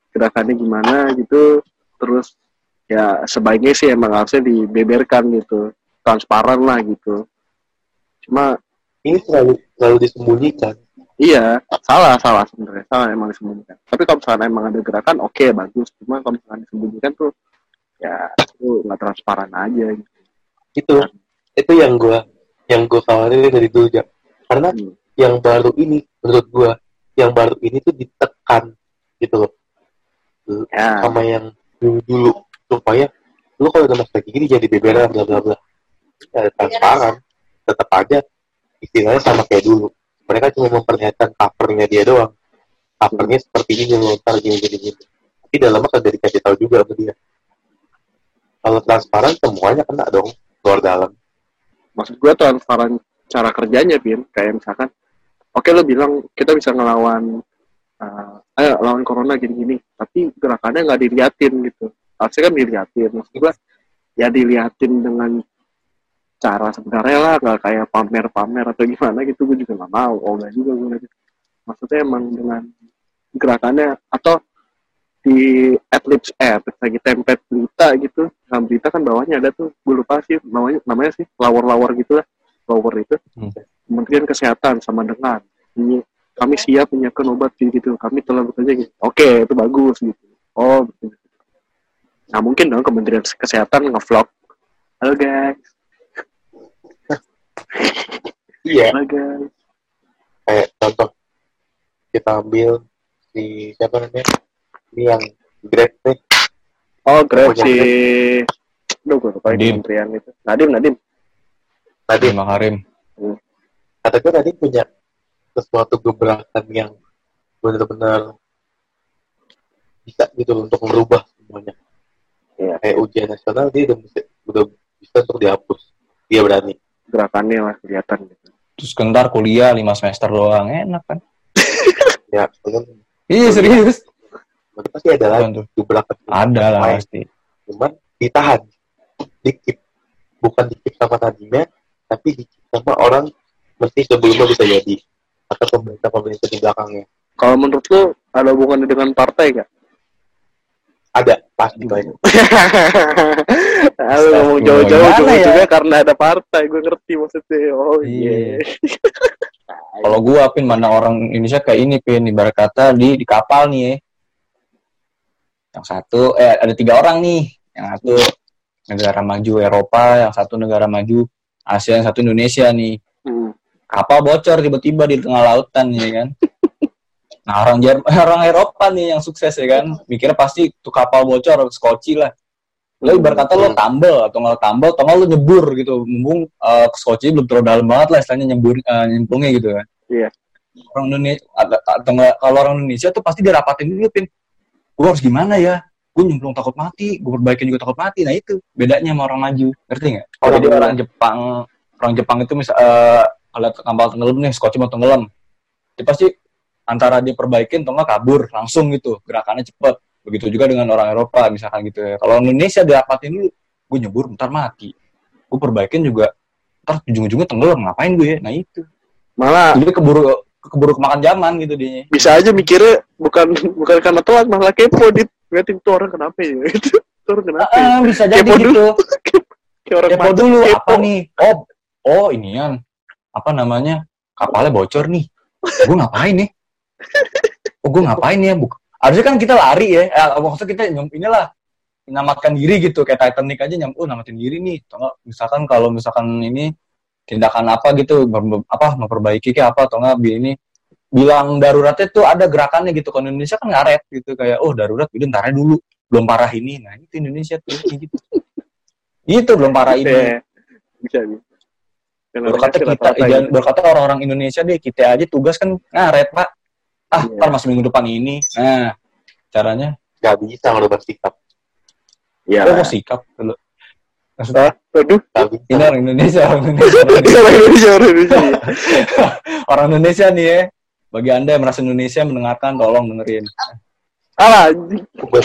[0.09, 1.61] gerakannya gimana gitu,
[2.01, 2.41] terus
[2.89, 7.29] ya sebaiknya sih emang harusnya dibeberkan gitu, transparan lah gitu.
[8.25, 8.57] Cuma
[9.05, 10.75] ini selalu selalu disembunyikan
[11.17, 12.85] Iya, salah, salah sebenarnya.
[12.93, 13.81] Salah emang disembunyikan.
[13.89, 15.89] Tapi kalau misalkan emang ada gerakan, oke, bagus.
[15.97, 17.33] Cuma kalau misalkan disembunyikan tuh,
[17.97, 19.87] ya itu nggak transparan aja.
[19.97, 20.13] Gitu.
[20.77, 20.97] itu
[21.57, 22.21] itu yang gua
[22.69, 24.05] yang gua khawatirin dari dulu ya
[24.45, 24.93] karena Hmm.
[25.17, 26.71] Yang baru ini menurut gua
[27.17, 28.77] yang baru ini tuh ditekan
[29.17, 29.53] gitu loh.
[30.71, 31.51] Ya, sama yang
[31.81, 32.33] dulu dulu
[32.71, 33.11] supaya
[33.59, 35.57] lu kalau udah masuk kayak gini jadi beberan bla bla bla.
[36.33, 37.19] Ya, transparan
[37.67, 38.19] tetap aja
[38.79, 39.89] istilahnya sama kayak dulu.
[40.27, 42.33] Mereka cuma memperlihatkan covernya dia doang.
[43.01, 45.03] Covernya seperti ini loh ntar gini gini gini.
[45.47, 47.15] Tapi dalamnya kagak dikasih tahu juga sama dia.
[48.67, 50.27] Kalau transparan semuanya kena dong
[50.67, 51.11] luar dalam.
[51.95, 52.99] Maksud gue transparan
[53.31, 54.27] cara kerjanya, Pin.
[54.35, 54.91] Kayak misalkan,
[55.57, 57.41] oke lo bilang kita bisa ngelawan,
[58.05, 59.81] uh, ayo lawan corona gini-gini.
[59.97, 61.87] Tapi gerakannya nggak diliatin gitu.
[62.21, 63.11] Harusnya kan diliatin.
[63.17, 63.53] Maksud gue,
[64.21, 65.31] ya diliatin dengan
[66.37, 69.49] cara sebenarnya lah, nggak kayak pamer-pamer atau gimana gitu.
[69.49, 70.15] Gue juga nggak mau.
[70.21, 71.17] Oh, nggak juga gue gitu.
[71.67, 72.63] Maksudnya emang dengan
[73.35, 74.41] gerakannya atau
[75.27, 80.23] di adlibs eh lagi template berita gitu nah berita kan bawahnya ada tuh gue lupa
[80.23, 82.27] sih namanya namanya sih lawar-lawar gitu lah
[82.67, 83.53] lawar itu Hmm.
[83.87, 85.39] Kementerian Kesehatan sama dengan
[85.75, 86.03] ini
[86.35, 87.89] kami siap menyiapkan obat gitu, gitu.
[87.97, 91.15] kami telah bekerja gitu oke itu bagus gitu oh betul.
[92.29, 94.27] nah mungkin dong Kementerian Kesehatan ngevlog
[94.99, 95.57] halo guys
[98.65, 99.49] iya Nah, guys.
[100.45, 101.09] kayak contoh
[102.11, 102.71] kita ambil
[103.31, 104.27] si siapa namanya
[104.93, 105.23] ini yang
[105.63, 106.19] Grab nih
[107.07, 107.71] Oh, Grab si...
[109.07, 109.79] Duh, gue lupa Nadim.
[109.79, 110.27] kementerian itu.
[110.43, 110.95] Nadim, Nadim.
[112.07, 112.75] Tadi Terima Karim.
[114.01, 114.83] kata gue tadi punya
[115.51, 116.95] sesuatu gebrakan yang
[117.59, 118.39] benar-benar
[120.07, 121.75] bisa gitu untuk merubah semuanya
[122.57, 122.79] Iya.
[122.81, 124.63] kayak ujian nasional dia udah bisa, udah
[124.97, 125.81] bisa untuk dihapus
[126.27, 126.75] dia berani
[127.07, 128.51] Gerakannya lah kelihatan gitu.
[128.75, 130.67] Terus kentar kuliah 5 semester doang.
[130.67, 131.19] Enak kan?
[132.35, 132.83] ya kan
[133.31, 134.03] Iya serius.
[134.91, 135.65] pasti ada lagi tuh?
[135.73, 137.23] gebrakan Ada lah pasti.
[137.65, 138.61] cuman ditahan
[139.41, 139.79] dikip
[140.39, 141.63] bukan dikip sama tadinya
[142.07, 143.25] tapi sama orang
[143.77, 144.95] mesti sebelumnya bisa jadi
[145.47, 147.05] atau pemerintah pemerintah di belakangnya
[147.37, 149.69] Kalau menurut lu ada hubungannya dengan partai gak?
[151.17, 152.13] ada pasti banyak
[153.97, 155.45] Lu ngomong jauh-jauh juga ya?
[155.49, 157.73] juga karena ada partai, gue ngerti maksudnya.
[157.73, 158.61] Oh iya.
[158.61, 158.99] Iya.
[160.05, 163.81] Kalau gua pin mana orang Indonesia kayak ini pin ibarat kata di di kapal nih
[163.81, 163.95] ya.
[165.81, 167.43] Yang satu eh ada tiga orang nih.
[167.73, 168.13] Yang satu
[168.93, 171.25] negara maju Eropa, yang satu negara maju
[171.67, 173.03] Asia, yang satu Indonesia nih.
[173.27, 173.51] Hmm.
[173.91, 176.29] Kapal bocor tiba-tiba di tengah lautan ya kan.
[177.47, 181.71] Nah orang Jerman, orang Eropa nih yang sukses ya kan, mikirnya pasti tuh kapal bocor,
[181.71, 182.35] skoci lah.
[182.99, 186.89] Lo ibarat kata lo tambel atau nggak tambel, atau nggak lo nyebur gitu, mumpung uh,
[186.91, 189.87] skoci belum terlalu dalam banget lah, istilahnya nyembur, eh, nyemplungnya gitu kan.
[190.11, 190.29] Iya.
[190.93, 194.27] Orang Indonesia, atau, atau nggak kalau orang Indonesia tuh pasti dirapatin dulu pin.
[194.97, 195.85] Gue harus gimana ya?
[196.17, 198.25] Gue nyemplung takut mati, gue perbaikin juga takut mati.
[198.25, 200.27] Nah itu bedanya sama orang maju, ngerti nggak?
[200.33, 200.79] Kalau Orang jadi maju.
[200.81, 201.39] orang Jepang,
[202.01, 205.23] orang Jepang itu misal uh, kalau kapal tenggelam nih, skoci mau tenggelam,
[205.93, 206.27] dia pasti
[206.89, 209.21] antara dia perbaikin atau nggak kabur langsung gitu.
[209.29, 210.01] Gerakannya cepet.
[210.25, 212.17] Begitu juga dengan orang Eropa misalkan gitu ya.
[212.17, 213.49] Kalau Indonesia diapatin dulu
[213.87, 214.91] gue nyebur bentar mati.
[215.47, 216.33] Gue perbaikin juga
[216.83, 218.39] ntar ujung-ujungnya tenggelam ngapain gue ya?
[218.41, 218.83] Nah itu.
[219.37, 222.03] Malah jadi keburu keburu kemakan zaman gitu dia.
[222.11, 225.31] bisa aja mikirnya bukan bukan karena telat malah kepo dit.
[225.57, 226.53] Ngeliatin tuh orang kenapa ya?
[226.77, 227.87] Itu tuh orang kenapa ya?
[227.89, 228.85] ah, bisa jadi Kepo gitu.
[229.87, 230.77] Kayak orang kepo dulu kepo.
[230.77, 231.19] apa nih?
[231.41, 231.55] Oh
[232.05, 232.73] oh inian
[233.33, 234.05] apa namanya
[234.37, 235.25] kapalnya bocor nih.
[235.65, 236.49] Gue ngapain nih?
[237.81, 238.53] Oh gue ngapain ya?
[238.53, 240.03] Buk harusnya kan kita lari ya.
[240.13, 241.49] Eh, maksudnya kita inilah
[242.05, 243.01] menyelamatkan diri gitu.
[243.09, 244.85] Kayak Titanic aja nyam oh namatin diri nih.
[244.85, 246.77] Atau misalkan kalau misalkan ini
[247.25, 248.29] tindakan apa gitu
[248.69, 250.53] apa memperbaiki kayak apa atau nggak bi- ini
[251.07, 253.15] bilang daruratnya tuh ada gerakannya gitu.
[253.15, 255.77] Kalau Indonesia kan ngaret gitu kayak oh darurat udah ntar aja dulu
[256.11, 256.83] belum parah ini.
[256.83, 258.17] Nah itu Indonesia tuh kayak gitu.
[259.27, 260.11] Itu belum parah ini.
[260.11, 260.39] Iya.
[261.03, 261.45] Bisa bisa.
[262.37, 266.49] Berkata kita jangan berkata orang-orang Indonesia deh kita aja tugas kan ngaret pak.
[267.07, 267.39] Ah Iya.
[267.39, 268.43] ntar masih minggu depan ini.
[268.59, 268.93] Nah
[269.49, 269.97] caranya?
[270.21, 271.35] Nggak bisa ngerubah sikap
[272.47, 272.63] Iya.
[272.67, 273.55] oh sikap dulu
[274.37, 274.77] maksudnya?
[274.93, 275.41] Bisa.
[275.73, 277.01] Ini orang Indonesia orang Indonesia.
[277.41, 278.39] Orang Indonesia, orang Indonesia.
[279.73, 280.61] orang Indonesia nih ya
[281.17, 283.49] bagi anda yang merasa Indonesia mendengarkan tolong dengerin.
[284.37, 284.69] Alah,
[285.17, 285.43] ubah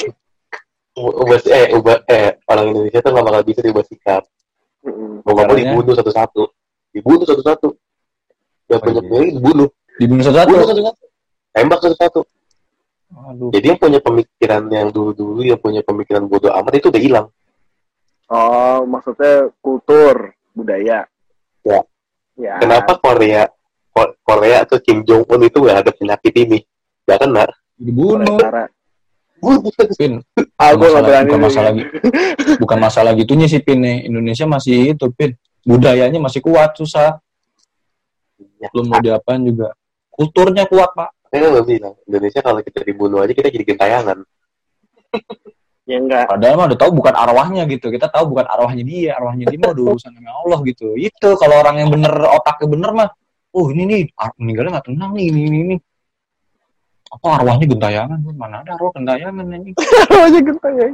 [1.00, 4.24] ubah eh ubah eh orang Indonesia tuh nggak bakal bisa diubah sikap.
[5.24, 6.44] Mau nggak mau dibunuh satu-satu.
[6.92, 7.70] Dibunuh satu-satu.
[8.68, 9.68] Yang Oh, punya pemilik dibunuh.
[9.96, 10.52] Dibunuh satu-satu?
[10.60, 11.04] Satu-satu.
[11.56, 12.22] Tembak satu-satu.
[13.32, 13.50] Aduh.
[13.56, 17.28] Jadi yang punya pemikiran yang dulu-dulu yang punya pemikiran bodoh amat itu udah hilang.
[18.28, 21.08] Oh, maksudnya kultur, budaya.
[21.64, 21.80] Ya.
[22.40, 22.58] Ya.
[22.58, 23.54] kenapa Korea Ko-
[24.22, 26.60] Korea atau Kim Jong Un itu gak ada penyakit ini
[27.06, 27.46] gak kena.
[27.76, 28.40] Dibunuh.
[29.98, 30.22] Pin.
[30.54, 31.90] Ah, bukan masalah, bukan masalah gitu
[32.62, 33.82] bukan masalah gitunya sih pin.
[33.82, 35.34] Nih Indonesia masih itu pin.
[35.66, 37.18] Budayanya masih kuat susah.
[38.62, 39.74] Ya, belum mau diapain juga.
[40.14, 41.10] Kulturnya kuat pak.
[41.34, 44.18] Saya nggak bilang Indonesia kalau kita dibunuh aja kita jadi gentayangan.
[45.90, 46.30] Ya enggak.
[46.30, 47.92] padahal mah udah tahu bukan arwahnya gitu.
[47.92, 50.94] Kita tahu bukan arwahnya dia arwahnya dia mah udah urusan sama Allah gitu.
[50.96, 53.10] Itu kalau orang yang bener otaknya bener mah
[53.52, 55.76] oh ini nih ar- meninggalnya nggak tenang nih ini ini ini.
[57.12, 58.20] Apa arwahnya gentayangan?
[58.36, 59.72] Mana ada arwah gentayangan ini?
[60.10, 60.90] Aja genteng ya.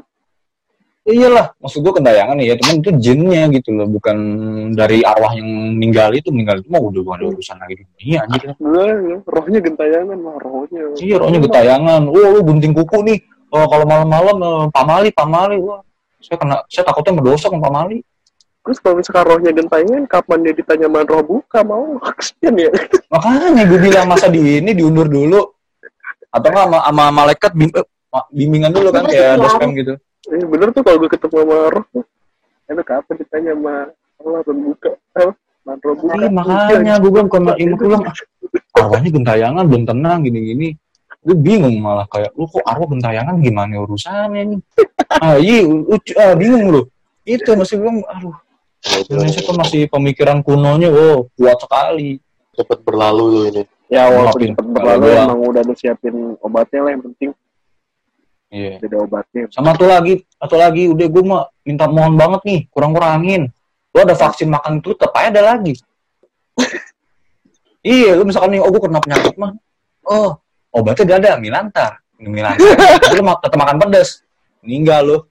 [1.08, 4.18] iyalah maksud gua gentayangan ya cuman itu jinnya gitu loh bukan
[4.76, 5.48] dari arwah yang
[5.80, 6.28] meninggal itu.
[6.36, 8.88] Meninggal itu mah udah bukan ada urusan lagi di dunia aja kita Gue
[9.24, 10.84] rohnya gentayangan mah rohnya.
[11.00, 12.02] iya rohnya gentayangan.
[12.12, 13.20] Oh lu gunting kuku nih.
[13.56, 15.80] Oh kalau malam-malam eh, pamali pamali wah
[16.20, 18.04] saya kena saya takutnya berdosa sama pamali
[18.68, 21.96] Terus kalau misalkan rohnya gentayangan, kapan dia ditanya sama roh buka mau?
[22.04, 22.68] Kasian ya.
[23.16, 25.40] makanya gue bilang masa di ini diundur dulu
[26.28, 27.88] atau nggak sama, sama malaikat bim, eh,
[28.36, 29.96] bimbingan dulu kan kayak dospem gitu
[30.28, 32.04] Eh, bener tuh kalau gue ketemu sama roh tuh.
[32.68, 33.76] Itu kapan ditanya sama
[34.20, 34.92] Allah roh buka?
[35.16, 35.32] Apa?
[35.32, 36.14] Sama roh buka.
[36.20, 38.04] iya makanya gue bilang bukan ibu pulang
[38.76, 40.68] arwahnya gentayangan belum tenang gini-gini
[41.24, 44.60] gue bingung malah kayak lu kok arwah gentayangan gimana urusannya nih
[45.24, 45.60] ah iya
[46.20, 46.82] ah, bingung lu
[47.28, 48.36] itu masih gue aduh
[48.86, 52.22] Indonesia tuh masih pemikiran kunonya, wow, kuat sekali.
[52.58, 53.64] cepet berlalu lu ini.
[53.86, 57.30] Ya walaupun cepet berlalu gua- emang udah lu siapin obatnya lah yang penting
[58.50, 58.82] Iya.
[58.82, 59.44] udah ada obatnya.
[59.54, 63.52] Sama tuh lagi, atau lagi, udah gue mah minta mohon banget nih, kurang-kurangin.
[63.94, 65.78] Lu ada vaksin makan itu, tetap aja ada lagi.
[67.86, 69.52] iya, lu misalkan nih, oh gue kena penyakit mah.
[70.08, 70.40] Oh,
[70.74, 71.88] obatnya gak ada, Milanta.
[72.18, 72.64] Milanta.
[73.04, 74.26] Tapi lu tetap makan pedas.
[74.66, 75.28] Meninggal.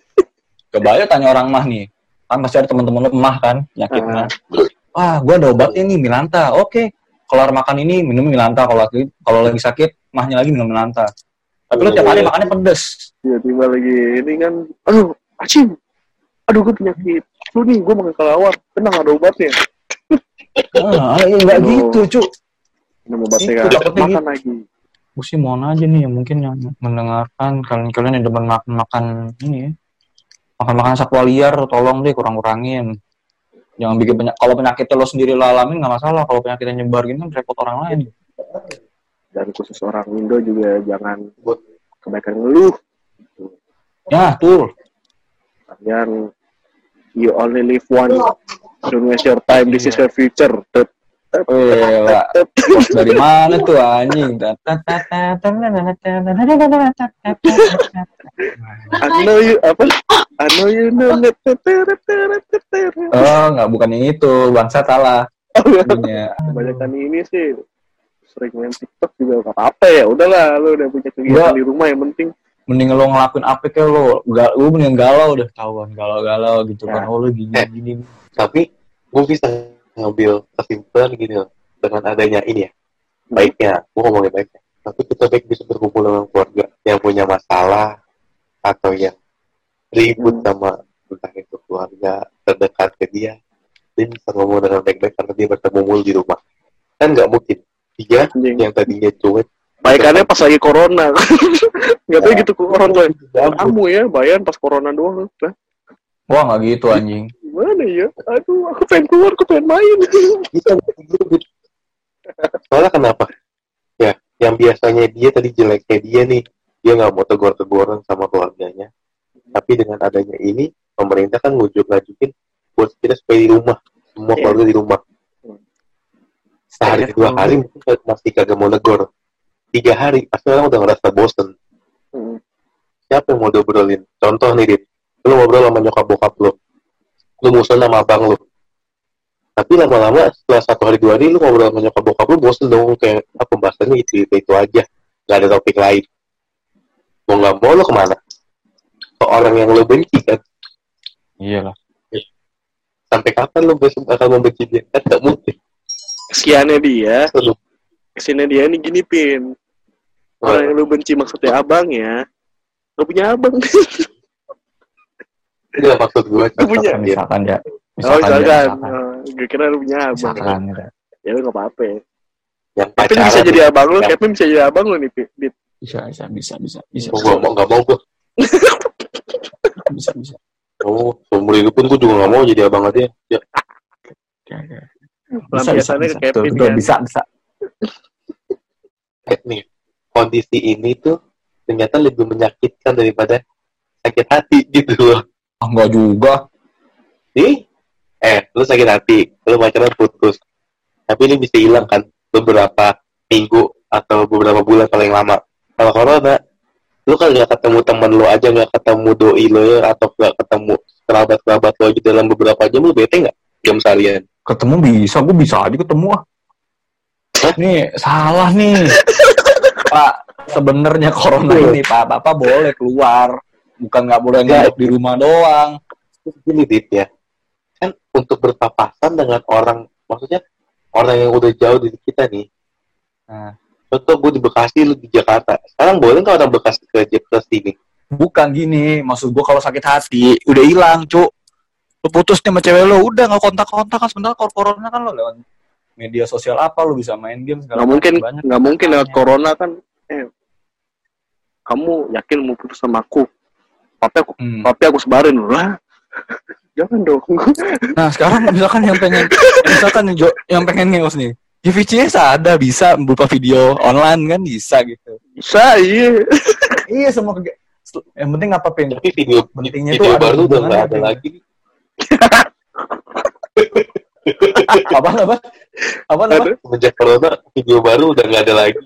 [0.72, 1.90] Coba aja tanya orang mah nih.
[2.26, 4.10] Kan pasti ada teman-teman lu emah kan, penyakit Ah.
[4.10, 4.26] mah.
[4.96, 6.56] Wah, gue ada obatnya nih, Milanta.
[6.56, 6.90] Oke,
[7.28, 8.66] keluar makan ini, minum Milanta.
[8.66, 11.06] Kalau lagi, kalau lagi sakit, mahnya lagi minum Milanta.
[11.66, 13.12] Tapi lu tiap hari makannya pedes.
[13.22, 14.52] Tiba-tiba lagi ini kan,
[14.86, 15.10] aduh,
[15.42, 15.74] acing,
[16.46, 19.50] aduh gue penyakit flu nih, gue makan kelawar, tenang ada obatnya.
[20.78, 21.68] Ah, iya, nggak Aduh.
[21.68, 22.22] gitu, cu.
[23.04, 24.22] Minum obatnya kan, makan gitu.
[24.24, 24.54] lagi.
[25.16, 29.04] Gue sih mohon aja nih, yang mungkin yang mendengarkan kalian-kalian yang demen makan-makan
[29.44, 29.70] ini ya.
[30.56, 32.96] Makan-makan satwa liar, tolong deh kurang-kurangin.
[33.76, 34.36] Jangan bikin banyak.
[34.40, 36.24] Kalau penyakitnya lo sendiri lo alamin nggak masalah.
[36.24, 37.98] Kalau penyakitnya nyebar gitu kan repot orang lain.
[39.36, 41.60] Dan khusus orang Indo juga jangan buat
[42.00, 42.72] kebaikan ngeluh.
[44.08, 44.72] Ya, tuh.
[45.68, 46.32] Kalian,
[47.12, 48.16] you only live one.
[48.86, 50.64] Don't waste your time, this is your future.
[50.72, 50.88] Tep,
[52.96, 54.38] dari mana tuh anjing?
[54.38, 54.56] I
[59.24, 59.84] know you, apa?
[60.40, 61.10] I know you know.
[63.12, 64.32] Oh, nggak bukan yang itu.
[64.54, 65.26] Bangsa salah.
[65.56, 65.84] Oh, ya.
[65.88, 66.36] Punya.
[66.36, 67.56] kebanyakan ini sih
[68.28, 72.04] sering main TikTok juga gak apa-apa ya udahlah lu udah punya kegiatan di rumah yang
[72.04, 72.28] penting
[72.66, 74.26] Mending lo ngelakuin apa kayak lo.
[74.26, 75.86] Gal, lu mending galau udah tahuan.
[75.94, 77.06] Galau-galau gitu kan.
[77.06, 77.06] Ya.
[77.06, 78.02] Oh, lu gini-gini.
[78.34, 78.74] Tapi
[79.06, 79.46] gue bisa
[79.96, 82.70] ngambil kesimpulan gini loh dengan adanya ini ya.
[83.26, 84.60] Baiknya, gue ngomongin baiknya.
[84.86, 87.98] Tapi kita baik bisa berkumpul dengan keluarga yang punya masalah
[88.62, 89.16] atau yang
[89.90, 90.78] ribut sama
[91.10, 93.34] entah itu keluarga terdekat ke dia.
[93.96, 96.38] Dia bisa ngomong dengan baik-baik karena dia bertemu mulu di rumah.
[97.00, 97.58] Kan nggak mungkin.
[97.96, 99.48] Dia anjing yang tadinya cuek.
[99.76, 101.14] baikannya pas lagi corona
[102.10, 103.54] nggak tahu gitu orang tuh Gabut.
[103.54, 105.52] kamu ya bayan pas corona doang Lah,
[106.26, 107.30] Wah, nggak gitu anjing.
[107.56, 109.98] Gimana ya aduh aku pengen keluar aku pengen main
[110.52, 111.40] Kita gitu.
[112.68, 113.24] Soalnya kenapa?
[113.96, 116.42] Ya, yang biasanya dia tadi jeleknya dia nih,
[116.84, 118.92] dia nggak mau tegur-teguran sama keluarganya.
[119.48, 122.34] Tapi dengan adanya ini, pemerintah kan ngujuk ngajukin
[122.74, 123.78] buat kita supaya di rumah,
[124.10, 124.42] semua Iya.
[124.42, 125.00] keluarga di rumah.
[126.66, 129.14] Sehari Iya, dua hari mungkin masih kagak mau negor.
[129.70, 131.48] Tiga hari, pasti orang udah ngerasa bosen.
[132.10, 132.36] Hmm.
[133.06, 134.02] Siapa yang mau diobrolin?
[134.18, 134.82] Contoh nih, Dit.
[135.24, 136.50] Lu ngobrol sama nyokap bokap lu.
[137.46, 138.36] Lu musuhan sama abang lu.
[139.54, 142.98] Tapi lama-lama setelah satu hari dua hari lu ngobrol sama nyokap bokap lu bosen dong
[142.98, 144.82] kayak ah, pembahasannya itu, itu itu aja.
[145.30, 146.02] Gak ada topik lain.
[147.30, 148.16] Mau nggak mau lu ke mana?
[149.16, 150.42] Ke orang yang lu benci kan?
[151.38, 151.76] Iya lah.
[153.06, 154.82] Sampai kapan lu besok akan membenci dia?
[154.90, 155.56] Kan gak mungkin.
[156.26, 157.30] kesiannya dia
[158.18, 159.54] kesiannya dia ini gini pin
[160.42, 162.26] orang yang lu benci maksudnya abang ya
[162.96, 163.54] Gak punya abang
[165.76, 166.46] Itu maksud gue.
[166.48, 166.90] Lu punya.
[166.96, 167.58] Misalkan ya.
[167.60, 168.38] oh Misalkan ya.
[168.40, 168.92] misalkan Misalkan.
[168.96, 170.82] Oh, gue kira lu punya abang Misalkan gitu.
[171.26, 171.98] ya lu gak apa-apa ya
[172.76, 174.08] Yang Kevin bisa jadi abang lu Ya.
[174.12, 175.54] Kevin bisa jadi abang lu nih Dit.
[175.76, 177.08] Bisa, bisa, bisa, bisa, bisa.
[177.12, 177.98] Gue mau nggak mau gue.
[179.92, 180.34] Bisa, bisa.
[180.84, 183.08] Oh, seumur hidup pun gue juga nggak mau jadi abang aja.
[183.28, 183.40] Ya,
[184.44, 184.78] Oke, oke.
[185.50, 186.74] Pelampiasannya ke Kevin Betul, kan.
[186.76, 187.20] bisa, bisa.
[189.26, 189.62] eh, nih
[190.12, 191.18] kondisi ini tuh
[191.66, 193.42] ternyata lebih menyakitkan daripada
[194.00, 195.20] sakit hati gitu loh.
[195.56, 196.34] Ah, enggak juga.
[197.32, 197.64] Nih,
[198.20, 200.36] eh, lu sakit hati, lu pacaran putus.
[201.06, 202.96] Tapi ini bisa hilang kan beberapa
[203.30, 205.40] minggu atau beberapa bulan paling lama.
[205.76, 206.36] Kalau corona,
[207.06, 210.74] lu kan nggak ketemu temen lu aja, nggak ketemu doi lo ya, atau nggak ketemu
[211.06, 214.22] kerabat-kerabat lo aja dalam beberapa jam, lu bete nggak jam seharian?
[214.46, 216.22] Ketemu bisa, gue bisa aja ketemu ah.
[217.46, 217.54] Hah?
[217.60, 218.88] Nih, salah nih.
[219.92, 220.12] Pak,
[220.50, 223.38] sebenarnya corona ini, Pak, Bapak boleh keluar.
[223.76, 224.64] Bukan nggak boleh Ya.
[224.66, 225.70] nginep di rumah doang.
[226.42, 227.06] Gini Dit ya.
[227.78, 230.40] Kan untuk berpapasan dengan orang maksudnya
[230.90, 232.46] orang yang udah jauh dari kita nih.
[233.26, 233.54] Nah.
[233.86, 235.62] contoh gue di Bekasi lu di Jakarta.
[235.62, 237.72] Sekarang boleh nggak orang Bekasi ke ke sini?
[238.10, 241.30] Bukan gini, maksud gue kalau sakit hati, udah hilang, cuk.
[242.02, 244.08] Lu putus nih sama cewek lu, udah nggak kontak-kontak kan.
[244.10, 245.38] Sebentar kalau corona kan lo lewat
[245.96, 249.80] media sosial apa lu bisa main game segala nggak mungkin nggak mungkin lewat corona kan
[250.12, 250.28] eh
[251.64, 253.24] kamu yakin mau putus sama aku
[253.96, 254.62] tapi aku Hmm.
[254.62, 255.36] tapi aku sebarin.
[255.42, 255.76] Lah
[256.76, 257.22] jangan dong.
[257.96, 259.24] Nah sekarang misalkan yang pengen
[259.64, 261.32] misalkan yang, jo- yang pengen ngeos nih.
[261.60, 265.18] Ya VCS ada bisa berupa video online kan bisa gitu.
[265.32, 266.22] Bisa iya.
[266.86, 267.58] Iya semua kege-
[268.14, 271.30] yang penting apa pin tapi video Pentingnya video tuh ada baru udah nggak ada lagi.
[274.88, 275.36] Apa apa
[276.06, 276.36] apa apa.
[276.56, 278.82] Semenjak corona, video baru udah nggak ada lagi.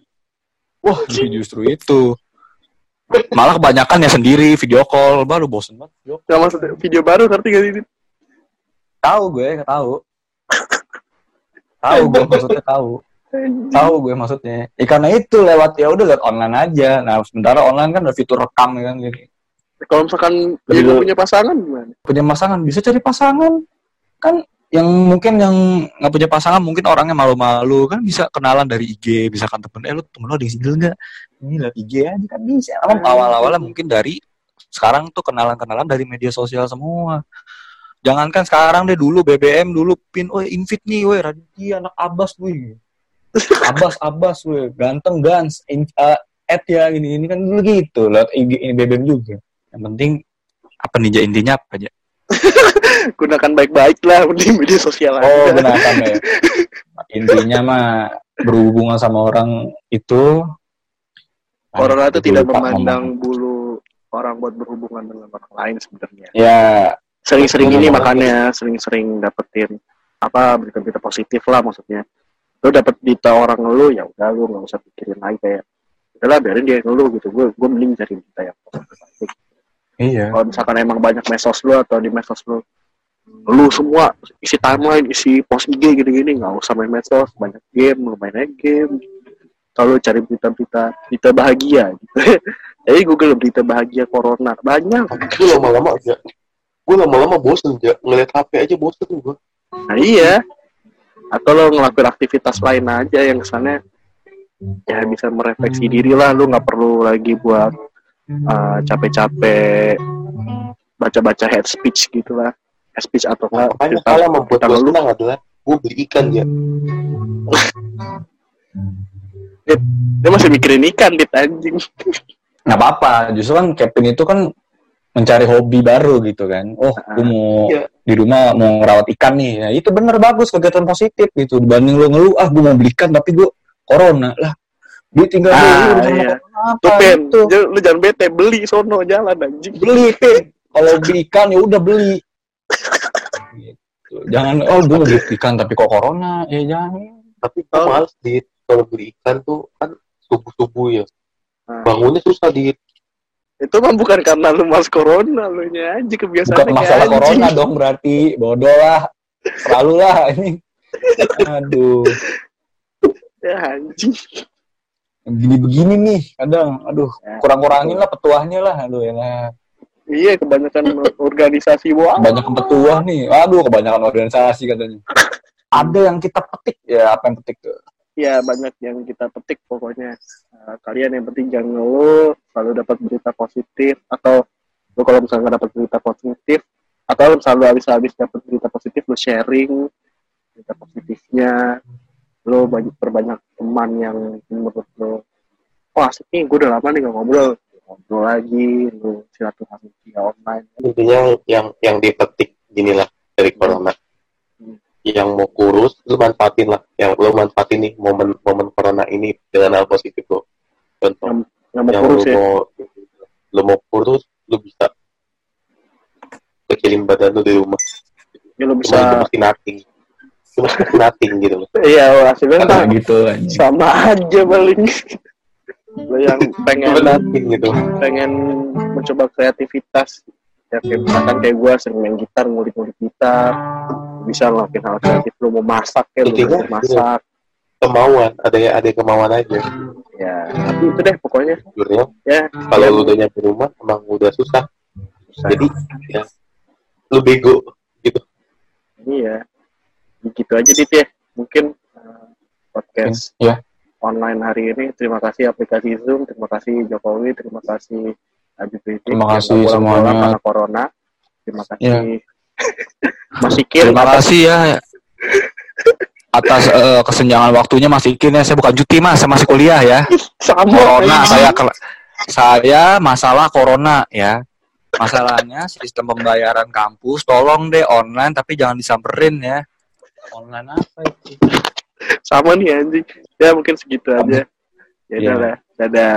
[0.80, 2.16] wah justru itu
[3.34, 5.26] malah kebanyakan ya sendiri video call.
[5.26, 6.26] Baru bosen banget video call.
[6.26, 7.84] Nggak maksud video baru ngerti gak sih?
[9.00, 9.92] Tahu gue tahu.
[11.84, 12.90] Tahu gue maksudnya tahu.
[13.72, 14.58] Tahu gue maksudnya.
[14.76, 17.00] Ya, karena itu lewat ya udah lewat online aja.
[17.00, 19.22] Nah sementara online kan ada fitur rekam ya kan jadi
[19.88, 20.34] Kalau misalkan
[20.68, 21.92] dia Lebih- nggak punya pasangan gimana?
[22.04, 23.52] punya pasangan bisa cari pasangan.
[24.20, 24.34] Kan
[24.70, 25.54] yang mungkin yang
[25.98, 27.90] nggak punya pasangan mungkin orangnya malu-malu.
[27.90, 30.96] Kan bisa kenalan dari IG misalkan temen eh lu temen lo ada yang single nggak?
[31.42, 32.72] Ini lihat IG aja kan bisa.
[32.86, 34.22] Emang awal-awalnya mungkin dari
[34.70, 37.26] sekarang tuh kenalan-kenalan dari media sosial semua.
[38.00, 42.78] Jangankan sekarang deh dulu BBM dulu pin oh invite nih weh Raditya anak Abbas weh
[43.70, 46.16] Abbas Abbas weh ganteng gans in, uh,
[46.48, 49.36] add ya ini ini kan dulu gitu lihat IG ini BBM juga.
[49.74, 50.10] Yang penting
[50.80, 51.90] apa nih intinya apa aja
[53.20, 55.52] Gunakan baik-baik lah di media sosial Oh, aja.
[55.56, 56.14] gunakan ya.
[57.18, 57.86] Intinya mah
[58.40, 60.44] berhubungan sama orang itu
[61.70, 63.22] Corona itu tidak memandang ngomong.
[63.22, 63.56] bulu
[64.10, 66.28] orang buat berhubungan dengan orang lain sebenarnya.
[66.34, 66.60] Ya,
[67.22, 69.78] Sering-sering ini makanya sering-sering dapetin
[70.18, 72.02] apa berita-berita positif lah maksudnya.
[72.60, 75.62] Lu dapet berita orang ngeluh ya udah lu nggak usah pikirin lagi kayak
[76.18, 77.28] udahlah biarin dia ngeluh gitu.
[77.30, 79.30] Gue gue mending cari berita yang positif.
[80.00, 80.26] Iya.
[80.32, 82.64] Kalau misalkan emang banyak mesos lu atau di mesos lu
[83.46, 84.10] lu semua
[84.42, 88.98] isi timeline, isi post IG gini-gini nggak usah main medsos, banyak game, lu main game.
[89.70, 92.14] Kalau cari berita-berita berita bahagia gitu.
[92.90, 95.04] Jadi Google berita bahagia corona banyak.
[95.36, 96.18] Gue lama-lama aja.
[96.82, 97.94] Gue lama-lama bosen aja.
[98.02, 99.36] Ngeliat HP aja bosen gue.
[99.70, 100.42] Nah iya.
[101.30, 103.86] Atau lo ngelakuin aktivitas lain aja yang kesannya
[104.84, 106.34] ya bisa merefleksi diri lah.
[106.34, 107.70] Lu nggak perlu lagi buat
[108.46, 109.98] uh, capek-capek
[110.96, 112.52] baca-baca head speech gitu lah.
[112.92, 113.68] Head speech atau Nah,
[114.04, 114.92] kalau membuat cerita gue ngeluh.
[114.92, 116.44] senang adalah gue beli ikan ya.
[120.20, 121.78] Dia masih mikirin ikan dit anjing.
[122.66, 123.32] Nggak apa-apa.
[123.32, 124.38] Justru kan Kevin itu kan
[125.10, 126.74] mencari hobi baru gitu kan.
[126.78, 127.86] Oh, gue mau Iya.
[128.04, 129.52] di rumah mau ngerawat ikan nih.
[129.64, 131.58] Ya, itu bener bagus kegiatan positif gitu.
[131.58, 133.48] Dibanding lu ngeluh, ah gue mau beli ikan tapi gue
[133.82, 134.54] corona lah.
[135.10, 136.34] Dia tinggal Ah, urusan iya.
[136.54, 137.40] apa Tuh pen, gitu.
[137.66, 139.74] Lu jangan bete beli sono jalan anjing.
[139.76, 140.54] beli Pin.
[140.70, 142.14] kalau beli ikan ya udah beli
[143.58, 144.14] gitu.
[144.34, 146.94] jangan oh gue beli ikan tapi kok corona ya jangan
[147.36, 147.86] Tapi gue Oh.
[147.88, 149.90] males di kalau beli ikan tuh kan
[150.24, 151.04] subuh-subuh ya.
[151.66, 152.70] Nah, Bangunnya susah di
[153.60, 157.76] itu mah bukan karena lu mas corona lu nya aja kebiasaan bukan masalah corona dong
[157.76, 159.04] berarti bodoh lah
[159.60, 160.50] selalu lah ini
[161.50, 162.00] aduh
[163.40, 164.16] Ya anjing.
[165.22, 167.36] Begini-begini nih kadang aduh Ya.
[167.38, 169.44] kurang-kurangin lah petuahnya lah aduh ya lah.
[170.04, 170.84] Iya kebanyakan
[171.16, 172.18] organisasi wah.
[172.18, 174.98] kebanyakan petuah nih aduh kebanyakan organisasi katanya
[175.70, 177.78] ada yang kita petik ya apa yang petik tuh
[178.12, 180.18] ya banyak yang kita petik pokoknya
[180.50, 184.44] Nah, kalian yang penting jangan ngeluh selalu dapat berita positif atau
[184.92, 186.60] lu kalau misalnya nggak dapat berita positif
[187.06, 189.72] atau lu selalu habis-habis dapat berita positif lu sharing
[190.52, 191.80] berita positifnya
[192.48, 194.16] lu banyak perbanyak teman yang
[194.48, 195.20] menurut lu
[195.92, 197.48] wah nih gue udah lama nih gak ngobrol
[197.84, 203.92] ngobrol lagi lu silaturahmi via online intinya yang yang dipetik gini lah dari corona.
[204.60, 204.76] Hmm.
[205.00, 206.82] Yang mau kurus, lu manfaatin lah.
[206.94, 210.46] Yang lu manfaatin nih momen momen corona ini dengan hal positif lo.
[211.00, 212.52] Contoh, yang mau yang kurus lu ya mau
[213.50, 214.86] lu mau kurus, lu bisa
[216.70, 217.80] kecilin badan lu di rumah.
[218.60, 219.78] ya Cuma bisa masih nothing.
[220.60, 220.68] Cuma
[221.08, 221.68] nothing gitu loh.
[221.80, 223.50] iya hasilnya entah gitu anjing.
[223.50, 224.80] sama aja paling
[225.90, 226.38] lu yang
[226.68, 227.68] pengen nothing gitu.
[227.98, 228.30] pengen
[228.94, 230.22] mencoba kreativitas
[230.70, 233.52] ya kayak misalkan kayak gue sering main gitar ngulik-ngulik gitar
[234.22, 237.20] bisa ngelakuin hal kreatif lu mau masak lu Intinya, mau masak
[237.80, 239.56] Kemauan, ada ya ada kemauan aja.
[240.20, 244.28] ya tapi itu deh pokoknya Jujurnya, ya kalau ya, lu udah nyampe rumah emang udah
[244.36, 244.68] susah.
[245.32, 245.48] susah.
[245.48, 245.66] Jadi
[246.12, 246.22] ya
[247.08, 247.56] lu bego
[248.04, 248.20] gitu.
[249.08, 249.40] iya
[250.28, 251.06] gitu aja dit ya.
[251.32, 252.26] Mungkin uh,
[252.74, 253.64] podcast Ya.
[254.00, 254.84] online hari ini.
[254.92, 258.12] Terima kasih aplikasi Zoom terima kasih Jokowi terima kasih
[258.60, 259.08] Habib Rizik.
[259.08, 260.12] Terima kasih semuanya.
[260.12, 260.84] karena corona.
[261.44, 261.84] Terima kasih.
[261.84, 261.98] Ya.
[263.42, 264.58] Mas Ikir terima kasih ya.
[266.30, 268.44] Atas eh, kesenjangan waktunya Mas Ikin ya.
[268.44, 269.24] Saya bukan cuti Mas.
[269.24, 270.00] Saya masih kuliah ya.
[270.36, 270.68] Sama.
[270.68, 271.16] Corona.
[271.24, 271.32] Anjing.
[271.32, 271.50] saya
[272.28, 274.44] saya masalah corona ya.
[274.90, 279.62] Masalahnya sistem pembayaran kampus tolong deh online tapi jangan disamperin ya
[280.32, 281.36] online apa itu?
[282.24, 283.06] Sama nih anjing.
[283.36, 284.44] Ya mungkin segitu aja.
[285.10, 285.18] Ya Iya.
[285.20, 285.56] udah lah.
[285.76, 286.16] Dadah